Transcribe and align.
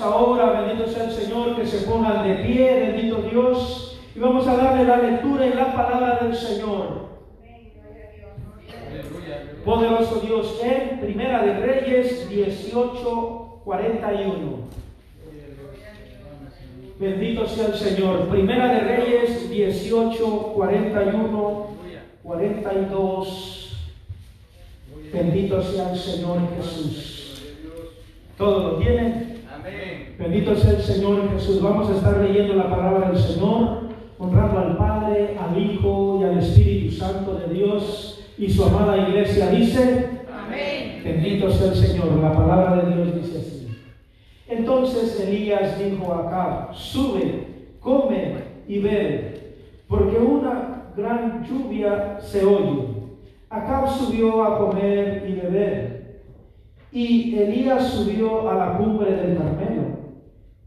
Ahora, 0.00 0.60
bendito 0.60 0.90
sea 0.90 1.04
el 1.04 1.12
Señor, 1.12 1.56
que 1.56 1.66
se 1.66 1.86
pongan 1.86 2.26
de 2.26 2.34
pie, 2.44 2.92
bendito 2.92 3.22
Dios, 3.22 4.00
y 4.14 4.18
vamos 4.18 4.46
a 4.46 4.56
darle 4.56 4.84
la 4.84 4.96
lectura 4.98 5.46
en 5.46 5.56
la 5.56 5.72
palabra 5.72 6.18
del 6.22 6.34
Señor. 6.34 7.04
Poderoso 9.64 10.20
Dios, 10.20 10.60
en 10.62 11.00
Primera 11.00 11.42
de 11.42 11.58
Reyes 11.58 12.28
18, 12.28 13.60
41. 13.64 14.64
Bendito 16.98 17.46
sea 17.46 17.66
el 17.68 17.74
Señor. 17.74 18.28
Primera 18.28 18.74
de 18.74 18.80
Reyes 18.80 19.50
18, 19.50 20.52
41, 20.54 21.66
42. 22.22 23.88
Bendito 25.12 25.62
sea 25.62 25.92
el 25.92 25.98
Señor 25.98 26.38
Jesús. 26.56 27.42
¿Todo 28.36 28.72
lo 28.72 28.78
tienen? 28.78 29.33
Bendito 30.18 30.54
sea 30.54 30.72
el 30.72 30.82
Señor 30.82 31.30
Jesús. 31.32 31.62
Vamos 31.62 31.88
a 31.88 31.94
estar 31.94 32.18
leyendo 32.18 32.54
la 32.54 32.68
palabra 32.68 33.10
del 33.10 33.18
Señor, 33.18 33.88
honrando 34.18 34.58
al 34.58 34.76
Padre, 34.76 35.38
al 35.38 35.58
Hijo 35.58 36.18
y 36.20 36.24
al 36.24 36.38
Espíritu 36.38 36.94
Santo 36.94 37.34
de 37.34 37.54
Dios. 37.54 38.20
Y 38.36 38.50
su 38.50 38.64
amada 38.64 39.08
iglesia 39.08 39.48
dice, 39.48 40.10
Amén. 40.30 41.00
Bendito 41.02 41.50
sea 41.50 41.72
el 41.72 41.76
Señor. 41.76 42.08
La 42.22 42.32
palabra 42.32 42.84
de 42.84 42.94
Dios 42.94 43.14
dice 43.14 43.38
así. 43.38 43.68
Entonces 44.48 45.18
Elías 45.20 45.78
dijo 45.78 46.12
a 46.12 46.28
Acab, 46.28 46.74
sube, 46.74 47.46
come 47.80 48.34
y 48.68 48.78
bebe, 48.78 49.56
porque 49.88 50.16
una 50.16 50.84
gran 50.94 51.42
lluvia 51.44 52.18
se 52.20 52.44
oye. 52.44 52.86
Acab 53.48 53.88
subió 53.88 54.44
a 54.44 54.58
comer 54.58 55.24
y 55.26 55.32
beber. 55.32 55.93
Y 56.94 57.36
Elías 57.36 57.88
subió 57.88 58.48
a 58.48 58.54
la 58.54 58.78
cumbre 58.78 59.10
del 59.10 59.36
Carmelo 59.36 59.82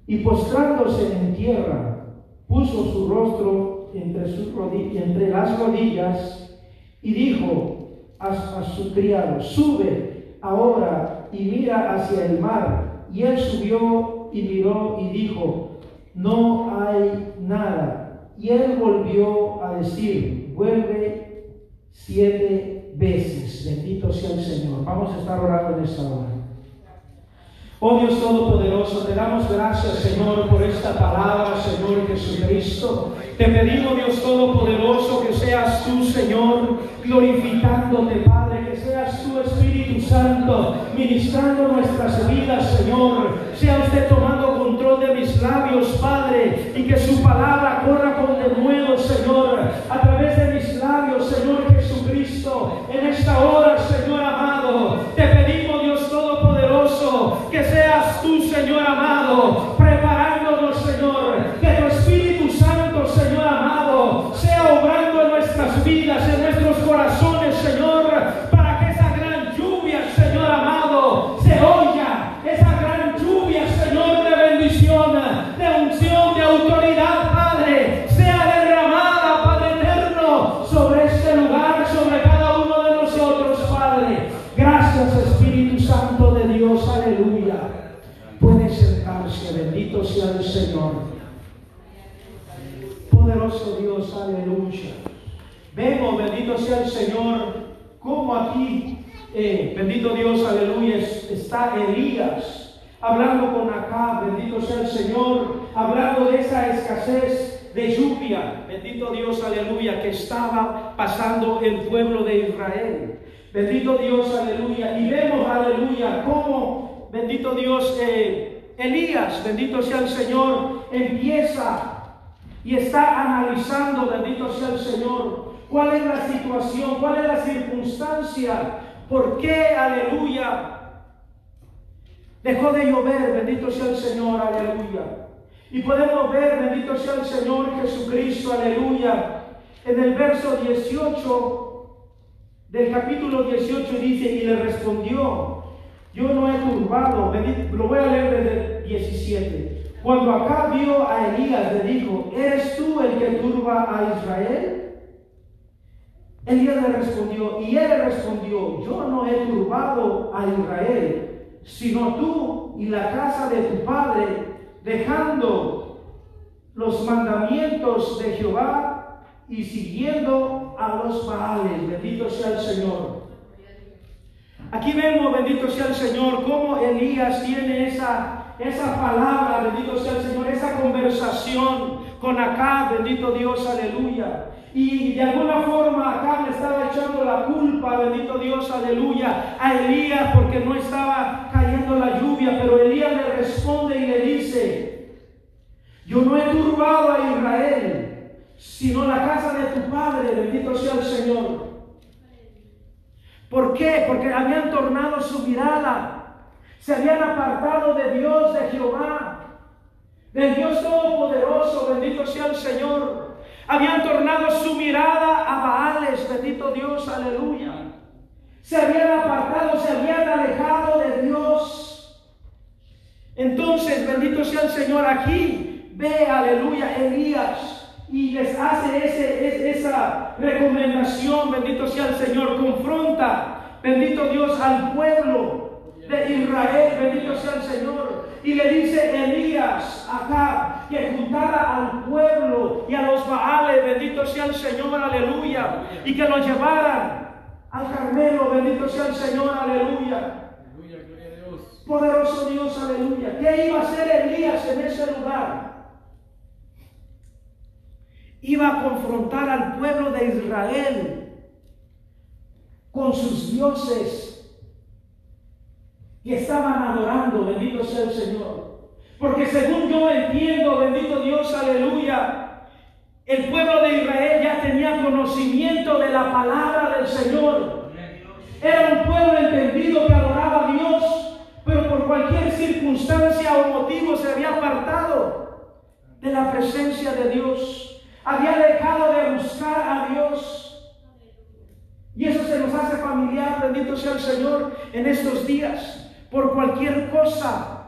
y 0.06 0.18
postrándose 0.18 1.14
en 1.14 1.34
tierra, 1.36 2.06
puso 2.50 2.92
su 2.92 3.08
rostro 3.08 3.92
entre, 3.94 4.28
sus 4.28 4.50
entre 4.94 5.30
las 5.30 5.58
rodillas 5.58 6.60
y 7.02 7.14
dijo 7.14 7.92
a, 8.20 8.28
a 8.28 8.64
su 8.64 8.94
criado, 8.94 9.40
sube 9.42 10.36
ahora 10.42 11.30
y 11.32 11.44
mira 11.46 11.94
hacia 11.96 12.26
el 12.26 12.42
mar. 12.42 13.06
Y 13.14 13.24
él 13.24 13.40
subió 13.40 14.30
y 14.34 14.42
miró 14.42 14.98
y 15.00 15.10
dijo, 15.10 15.78
no 16.14 16.78
hay 16.78 17.36
nada. 17.40 18.32
Y 18.38 18.50
él 18.50 18.76
volvió 18.78 19.64
a 19.64 19.78
decir, 19.78 20.52
vuelve 20.56 21.46
siete. 21.92 22.67
Bendito 23.68 24.14
sea 24.14 24.32
el 24.32 24.44
Señor. 24.44 24.86
Vamos 24.86 25.14
a 25.14 25.20
estar 25.20 25.40
orando 25.40 25.78
en 25.78 25.84
esta 25.84 26.02
hora. 26.04 26.28
Oh 27.80 28.00
Dios 28.00 28.20
Todopoderoso, 28.20 29.06
te 29.06 29.14
damos 29.14 29.52
gracias, 29.52 30.00
Señor, 30.00 30.48
por 30.50 30.64
esta 30.64 30.94
palabra, 30.94 31.54
Señor 31.62 32.08
Jesucristo. 32.08 33.14
Te 33.38 33.46
pedimos, 33.46 33.96
Dios 33.98 34.22
Todopoderoso, 34.24 35.28
que 35.28 35.34
seas 35.34 35.84
tú, 35.84 36.04
Señor, 36.04 36.80
glorificándote, 37.04 38.16
Padre, 38.26 38.72
que 38.72 38.78
seas 38.78 39.22
tu 39.22 39.40
Espíritu 39.42 40.02
Santo, 40.02 40.76
ministrando 40.96 41.68
nuestras 41.68 42.28
vidas, 42.28 42.78
Señor. 42.78 43.38
Sea 43.54 43.80
usted 43.86 44.08
tomando 44.08 44.58
control 44.58 45.02
de 45.02 45.14
mis 45.14 45.40
labios, 45.42 45.88
Padre, 46.02 46.74
y 46.76 46.84
que 46.84 46.98
su 46.98 47.22
palabra 47.22 47.84
corra 47.86 48.16
con 48.16 48.40
denuedo, 48.40 48.98
Señor, 48.98 49.60
a 49.88 50.02
través 50.02 50.38
de 50.38 50.54
mis 50.56 50.76
labios, 50.78 51.26
Señor. 51.28 51.67
En 52.90 53.06
esta 53.08 53.40
hora, 53.40 53.78
Señor 53.78 54.24
amado, 54.24 54.98
te 55.14 55.28
pedimos, 55.28 55.82
Dios 55.84 56.10
Todopoderoso, 56.10 57.48
que 57.52 57.62
seas 57.62 58.22
tú, 58.22 58.42
Señor 58.42 58.82
amado, 58.88 59.47
estaba 110.10 110.96
pasando 110.96 111.62
el 111.62 111.82
pueblo 111.82 112.24
de 112.24 112.50
Israel. 112.50 113.20
Bendito 113.54 113.98
Dios, 113.98 114.36
aleluya. 114.36 114.98
Y 115.00 115.10
vemos, 115.10 115.48
aleluya, 115.48 116.24
cómo, 116.26 117.10
bendito 117.12 117.56
Dios, 117.56 117.98
eh, 118.02 118.74
Elías, 118.78 119.44
bendito 119.44 119.82
sea 119.82 120.00
el 120.00 120.10
Señor, 120.10 120.86
empieza 120.92 121.94
y 122.64 122.76
está 122.76 123.22
analizando, 123.22 124.12
bendito 124.12 124.52
sea 124.52 124.70
el 124.70 124.80
Señor, 124.80 125.54
cuál 125.70 125.96
es 125.96 126.06
la 126.06 126.28
situación, 126.28 126.96
cuál 127.00 127.20
es 127.20 127.28
la 127.28 127.38
circunstancia, 127.38 128.80
por 129.10 129.38
qué, 129.38 129.68
aleluya, 129.70 130.80
dejó 132.44 132.72
de 132.74 132.86
llover, 132.86 133.44
bendito 133.44 133.72
sea 133.72 133.90
el 133.90 133.96
Señor, 133.96 134.42
aleluya. 134.42 135.28
Y 135.72 135.82
podemos 135.82 136.32
ver, 136.32 136.60
bendito 136.60 136.98
sea 136.98 137.16
el 137.16 137.26
Señor 137.26 137.70
Jesucristo, 137.82 138.54
aleluya, 138.54 139.37
en 139.88 140.04
el 140.04 140.16
verso 140.16 140.58
18 140.58 141.64
del 142.70 142.92
capítulo 142.92 143.44
18 143.44 144.00
dice, 144.00 144.30
y 144.30 144.42
le 144.42 144.58
respondió, 144.58 145.64
yo 146.14 146.28
no 146.34 146.54
he 146.54 146.60
turbado, 146.60 147.34
lo 147.72 147.88
voy 147.88 147.98
a 147.98 148.08
leer 148.08 148.32
desde 148.32 148.78
el 148.80 148.84
17. 148.84 149.94
Cuando 150.04 150.34
acá 150.34 150.72
vio 150.74 151.08
a 151.08 151.28
Elías, 151.28 151.74
le 151.74 151.94
dijo, 151.94 152.32
¿eres 152.36 152.76
tú 152.76 153.00
el 153.00 153.18
que 153.18 153.38
turba 153.38 153.88
a 153.90 154.18
Israel? 154.18 154.96
Elías 156.46 156.82
le 156.82 156.88
respondió, 156.90 157.62
y 157.62 157.78
él 157.78 158.02
respondió, 158.04 158.84
yo 158.84 159.08
no 159.08 159.26
he 159.26 159.46
turbado 159.46 160.32
a 160.34 160.46
Israel, 160.48 161.60
sino 161.64 162.16
tú 162.16 162.76
y 162.78 162.88
la 162.88 163.12
casa 163.12 163.50
de 163.50 163.62
tu 163.62 163.86
padre, 163.86 164.26
dejando 164.84 166.02
los 166.74 167.06
mandamientos 167.06 168.20
de 168.20 168.32
Jehová 168.32 168.97
y 169.50 169.64
siguiendo 169.64 170.76
a 170.80 171.04
los 171.04 171.26
Baales. 171.28 171.88
Bendito 171.88 172.30
sea 172.30 172.52
el 172.52 172.60
Señor. 172.60 173.28
Aquí 174.72 174.92
vemos, 174.92 175.32
bendito 175.32 175.70
sea 175.70 175.88
el 175.88 175.96
Señor, 175.96 176.44
cómo 176.44 176.78
Elías 176.78 177.44
tiene 177.46 177.88
esa, 177.88 178.56
esa 178.60 179.02
palabra, 179.02 179.72
bendito 179.72 179.98
sea 179.98 180.18
el 180.18 180.24
Señor, 180.24 180.48
esa 180.48 180.82
conversación 180.82 182.00
con 182.20 182.38
acá, 182.38 182.92
bendito 182.98 183.32
Dios, 183.32 183.66
aleluya. 183.66 184.48
Y 184.74 185.14
de 185.14 185.24
alguna 185.24 185.62
forma 185.62 186.16
acá 186.16 186.46
le 186.46 186.52
estaba 186.52 186.90
echando 186.92 187.24
la 187.24 187.46
culpa, 187.46 187.98
bendito 187.98 188.38
Dios, 188.38 188.70
aleluya, 188.70 189.56
a 189.60 189.74
Elías 189.74 190.36
porque 190.36 190.60
no 190.60 190.76
estaba 190.76 191.50
cayendo 191.54 191.96
la 191.96 192.20
lluvia, 192.20 192.60
pero 192.62 192.82
Elías 192.82 193.14
le 193.14 193.24
responde 193.38 193.98
y 193.98 194.06
le 194.06 194.20
dice, 194.20 195.18
yo 196.06 196.22
no 196.22 196.38
he 196.38 196.42
turbado 196.42 197.14
a 197.14 197.32
Israel, 197.32 197.97
sino 198.58 199.06
la 199.06 199.26
casa 199.26 199.54
de 199.54 199.66
tu 199.68 199.90
padre, 199.90 200.34
bendito 200.34 200.76
sea 200.76 200.94
el 200.94 201.04
Señor. 201.04 201.68
¿Por 203.50 203.74
qué? 203.74 204.06
Porque 204.08 204.34
habían 204.34 204.72
tornado 204.72 205.22
su 205.22 205.48
mirada, 205.48 206.36
se 206.80 206.96
habían 206.96 207.24
apartado 207.24 207.94
de 207.94 208.20
Dios, 208.20 208.54
de 208.54 208.70
Jehová, 208.70 209.40
del 210.34 210.56
Dios 210.56 210.82
Todopoderoso, 210.82 211.94
bendito 211.94 212.26
sea 212.26 212.48
el 212.48 212.56
Señor. 212.56 213.38
Habían 213.68 214.04
tornado 214.04 214.52
su 214.52 214.76
mirada 214.76 215.44
a 215.46 215.66
Baales, 215.66 216.28
bendito 216.30 216.72
Dios, 216.72 217.08
aleluya. 217.08 217.74
Se 218.62 218.76
habían 218.76 219.20
apartado, 219.20 219.80
se 219.80 219.92
habían 219.96 220.28
alejado 220.28 221.00
de 221.00 221.22
Dios. 221.24 222.34
Entonces, 223.36 224.08
bendito 224.08 224.44
sea 224.44 224.62
el 224.64 224.70
Señor, 224.70 225.06
aquí 225.06 225.92
ve, 225.94 226.26
aleluya, 226.26 226.96
Elías 226.98 227.77
y 228.10 228.32
les 228.32 228.58
hace 228.58 229.06
ese, 229.06 229.70
esa 229.70 230.36
recomendación, 230.40 231.52
bendito 231.52 231.88
sea 231.88 232.10
el 232.10 232.16
Señor, 232.16 232.58
confronta, 232.58 233.80
bendito 233.84 234.30
Dios, 234.30 234.60
al 234.62 234.94
pueblo 234.94 235.94
de 236.08 236.34
Israel, 236.34 236.94
bendito 237.02 237.36
sea 237.36 237.56
el 237.56 237.64
Señor, 237.64 238.28
Y 238.44 238.54
le 238.54 238.70
dice 238.70 239.24
Elías 239.24 240.08
acá 240.10 240.86
que 240.90 241.14
juntara 241.18 241.76
al 241.76 242.04
pueblo 242.06 242.86
y 242.88 242.96
a 242.96 243.02
los 243.02 243.30
Baales, 243.30 243.84
bendito 243.84 244.26
sea 244.26 244.46
el 244.46 244.56
Señor, 244.56 244.96
aleluya, 244.96 245.84
y 246.06 246.16
que 246.16 246.24
lo 246.24 246.38
llevaran 246.38 247.28
al 247.72 247.94
Carmelo, 247.94 248.52
bendito 248.52 248.88
sea 248.88 249.08
el 249.08 249.16
Señor, 249.16 249.52
aleluya. 249.60 250.44
Poderoso 251.86 252.50
Dios, 252.50 252.78
aleluya. 252.82 253.40
¿Qué 253.40 253.68
iba 253.68 253.80
a 253.80 253.84
hacer 253.84 254.28
Elías 254.28 254.66
en 254.68 254.82
ese 254.82 255.08
lugar? 255.08 255.67
Iba 258.42 258.68
a 258.68 258.84
confrontar 258.84 259.50
al 259.50 259.78
pueblo 259.78 260.12
de 260.12 260.26
Israel 260.28 261.18
con 262.92 263.14
sus 263.14 263.52
dioses 263.52 264.28
que 266.24 266.38
estaban 266.38 266.84
adorando, 266.84 267.46
bendito 267.46 267.84
sea 267.84 268.04
el 268.04 268.12
Señor. 268.12 268.90
Porque 269.20 269.46
según 269.46 269.90
yo 269.90 270.10
entiendo, 270.10 270.80
bendito 270.80 271.22
Dios, 271.22 271.54
aleluya, 271.54 272.48
el 273.26 273.46
pueblo 273.46 273.82
de 273.82 274.04
Israel 274.04 274.44
ya 274.44 274.62
tenía 274.62 275.04
conocimiento 275.04 275.98
de 276.00 276.10
la 276.10 276.32
palabra 276.32 276.98
del 276.98 277.08
Señor. 277.08 277.92
Era 278.62 278.94
un 278.94 279.12
pueblo 279.12 279.38
entendido 279.38 280.08
que 280.08 280.14
adoraba 280.14 280.68
a 280.68 280.72
Dios, 280.72 281.40
pero 281.66 281.90
por 281.90 282.08
cualquier 282.08 282.52
circunstancia 282.52 283.58
o 283.58 283.82
motivo 283.82 284.16
se 284.16 284.32
había 284.32 284.56
apartado 284.56 285.78
de 286.22 286.32
la 286.32 286.52
presencia 286.52 287.12
de 287.14 287.30
Dios. 287.30 287.97
Había 288.28 288.58
dejado 288.58 289.14
de 289.14 289.38
buscar 289.38 289.82
a 289.88 290.14
Dios. 290.14 290.94
Y 292.14 292.26
eso 292.26 292.44
se 292.46 292.60
nos 292.60 292.74
hace 292.74 292.98
familiar, 292.98 293.62
bendito 293.62 293.96
sea 293.96 294.14
el 294.14 294.20
Señor, 294.20 294.78
en 294.92 295.06
estos 295.06 295.48
días 295.48 296.12
por 296.30 296.54
cualquier 296.54 297.10
cosa. 297.10 297.86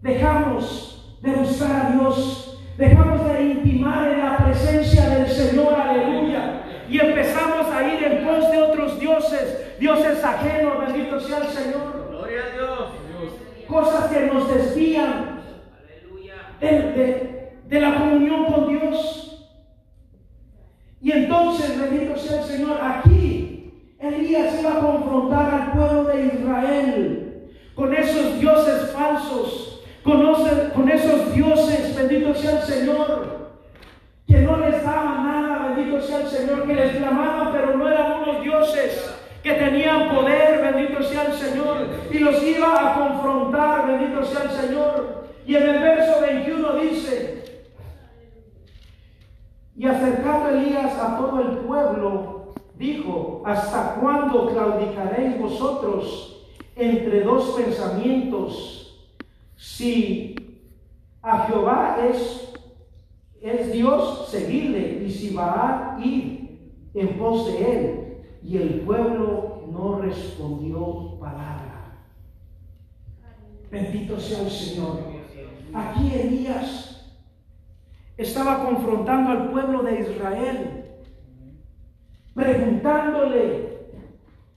Dejamos 0.00 1.18
de 1.22 1.32
buscar 1.32 1.86
a 1.86 1.90
Dios, 1.90 2.62
dejamos 2.76 3.26
de 3.32 3.42
intimar 3.42 4.08
en 4.12 4.24
la 4.24 4.36
presencia 4.36 5.08
del 5.08 5.26
Señor, 5.28 5.74
aleluya. 5.74 6.62
Y 6.88 7.00
empezamos 7.00 7.66
a 7.66 7.82
ir 7.82 8.04
en 8.04 8.24
pos 8.24 8.48
de 8.52 8.62
otros 8.62 9.00
dioses, 9.00 9.76
dioses 9.80 10.22
ajenos, 10.22 10.86
bendito 10.86 11.18
sea 11.18 11.38
el 11.38 11.48
Señor. 11.48 12.06
Gloria 12.10 12.42
a 12.44 12.54
Dios. 12.54 12.90
Cosas 13.66 14.04
que 14.04 14.20
nos 14.26 14.54
desvían 14.54 15.40
de, 16.60 17.54
de 17.66 17.80
la 17.80 17.94
comunión 17.96 18.44
con 18.44 18.60
Dios. 18.60 18.67
Y 21.08 21.12
entonces, 21.12 21.80
bendito 21.80 22.18
sea 22.18 22.42
el 22.42 22.44
Señor, 22.44 22.78
aquí 22.82 23.72
Elías 23.98 24.60
iba 24.60 24.72
a 24.72 24.80
confrontar 24.80 25.54
al 25.54 25.72
pueblo 25.72 26.04
de 26.04 26.26
Israel 26.26 27.50
con 27.74 27.94
esos 27.94 28.38
dioses 28.38 28.90
falsos, 28.92 29.82
con, 30.04 30.90
esos 30.90 31.32
dioses, 31.32 31.96
bendito 31.96 32.34
sea 32.34 32.60
el 32.60 32.62
Señor, 32.62 33.52
que 34.26 34.36
no 34.40 34.58
les 34.58 34.84
daban 34.84 35.24
nada, 35.24 35.72
bendito 35.74 35.98
sea 36.02 36.20
el 36.20 36.28
Señor, 36.28 36.66
que 36.66 36.74
les 36.74 36.96
clamaban, 36.96 37.52
pero 37.52 37.74
no 37.78 37.88
eran 37.88 38.20
unos 38.20 38.42
dioses 38.42 39.10
que 39.42 39.52
tenían 39.54 40.10
poder, 40.10 40.60
bendito 40.60 41.02
sea 41.02 41.22
el 41.22 41.32
Señor, 41.32 41.86
y 42.12 42.18
los 42.18 42.42
iba 42.42 42.86
a 42.86 42.94
confrontar, 42.98 43.86
bendito 43.86 44.22
sea 44.26 44.42
el 44.42 44.50
Señor. 44.50 45.24
Y 45.46 45.56
en 45.56 45.62
el 45.70 45.78
verso 45.80 46.20
21 46.20 46.72
dice, 46.80 47.47
y 49.78 49.86
acercando 49.86 50.50
Elías 50.50 50.98
a 50.98 51.16
todo 51.16 51.40
el 51.40 51.58
pueblo, 51.58 52.52
dijo, 52.76 53.42
¿hasta 53.46 53.94
cuándo 53.94 54.48
claudicaréis 54.48 55.40
vosotros? 55.40 56.34
entre 56.78 57.22
dos 57.22 57.56
pensamientos. 57.60 59.10
Si 59.56 60.36
a 61.20 61.46
Jehová 61.46 61.98
es, 62.08 62.52
es 63.40 63.72
Dios, 63.72 64.28
seguirle, 64.30 65.04
y 65.04 65.10
si 65.10 65.34
va 65.34 65.96
a 65.96 66.04
ir 66.04 66.72
en 66.94 67.18
pos 67.18 67.46
de 67.46 67.72
él. 67.72 68.04
Y 68.42 68.56
el 68.56 68.80
pueblo 68.82 69.64
no 69.70 70.00
respondió 70.00 71.18
palabra. 71.18 71.98
Bendito 73.70 74.18
sea 74.18 74.42
el 74.42 74.50
Señor. 74.50 75.00
Aquí 75.74 76.14
Elías 76.14 76.97
estaba 78.18 78.64
confrontando 78.64 79.30
al 79.30 79.50
pueblo 79.50 79.82
de 79.82 80.00
Israel, 80.00 80.84
preguntándole 82.34 83.68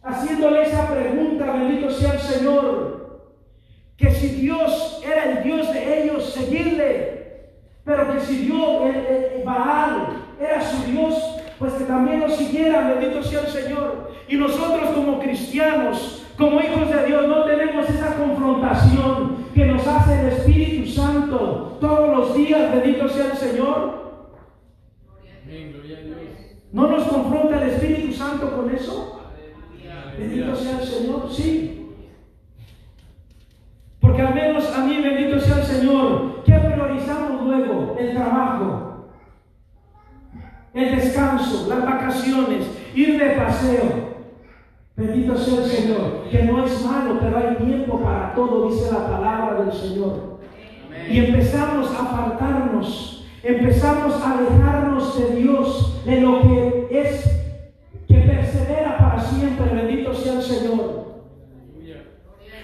haciéndole 0.04 0.64
esa 0.64 0.88
pregunta, 0.88 1.52
bendito 1.52 1.92
sea 1.92 2.14
el 2.14 2.20
Señor, 2.20 3.32
que 3.98 4.12
si 4.12 4.30
Dios 4.30 5.02
era 5.06 5.26
el 5.26 5.44
Dios 5.44 5.72
de 5.72 6.04
ellos, 6.04 6.34
seguirle, 6.34 7.52
pero 7.84 8.12
que 8.14 8.22
si 8.22 8.38
Dios, 8.46 8.96
el, 8.96 9.44
Baal, 9.44 10.08
era 10.40 10.62
su 10.62 10.92
Dios, 10.92 11.16
pues 11.60 11.74
que 11.74 11.84
también 11.84 12.22
lo 12.22 12.30
siguieran, 12.30 13.00
bendito 13.00 13.24
sea 13.24 13.42
el 13.42 13.48
Señor. 13.48 14.12
Y 14.28 14.38
nosotros 14.38 14.90
como 14.92 15.20
cristianos, 15.20 16.21
como 16.38 16.62
hijos 16.62 16.90
de 16.90 17.06
Dios, 17.06 17.28
no 17.28 17.44
tenemos 17.44 17.90
esa 17.90 18.16
confrontación 18.16 19.46
que 19.54 19.66
nos 19.66 19.86
hace 19.86 20.20
el 20.22 20.28
Espíritu 20.28 20.90
Santo 20.92 21.78
todos 21.80 22.18
los 22.18 22.36
días, 22.36 22.72
bendito 22.74 23.08
sea 23.10 23.32
el 23.32 23.38
Señor. 23.38 24.02
¿No 26.72 26.88
nos 26.88 27.04
confronta 27.04 27.62
el 27.62 27.70
Espíritu 27.70 28.14
Santo 28.14 28.56
con 28.56 28.74
eso? 28.74 29.22
Bendito 30.18 30.56
sea 30.56 30.80
el 30.80 30.88
Señor, 30.88 31.30
sí. 31.32 31.90
Porque 34.00 34.22
al 34.22 34.34
menos 34.34 34.74
a 34.76 34.86
mí, 34.86 35.02
bendito 35.02 35.40
sea 35.40 35.58
el 35.58 35.64
Señor, 35.64 36.44
¿qué 36.44 36.54
priorizamos 36.54 37.46
luego? 37.46 37.96
El 38.00 38.14
trabajo, 38.14 39.08
el 40.74 40.96
descanso, 40.96 41.68
las 41.70 41.86
vacaciones, 41.86 42.66
ir 42.96 43.20
de 43.20 43.30
paseo. 43.32 44.11
Bendito 45.02 45.36
sea 45.36 45.64
el 45.64 45.66
Señor, 45.66 46.30
que 46.30 46.44
no 46.44 46.64
es 46.64 46.86
malo, 46.86 47.18
pero 47.20 47.36
hay 47.36 47.56
tiempo 47.56 48.00
para 48.02 48.36
todo, 48.36 48.70
dice 48.70 48.92
la 48.92 49.08
palabra 49.08 49.64
del 49.64 49.74
Señor. 49.74 50.38
Y 51.10 51.18
empezamos 51.18 51.92
a 51.92 52.04
apartarnos, 52.04 53.26
empezamos 53.42 54.14
a 54.22 54.38
alejarnos 54.38 55.18
de 55.18 55.36
Dios, 55.38 56.06
de 56.06 56.22
lo 56.22 56.42
que 56.42 56.88
es 56.92 57.32
persevera 58.08 58.98
para 59.00 59.20
siempre. 59.24 59.74
Bendito 59.74 60.14
sea 60.14 60.34
el 60.34 60.44
Señor. 60.44 61.02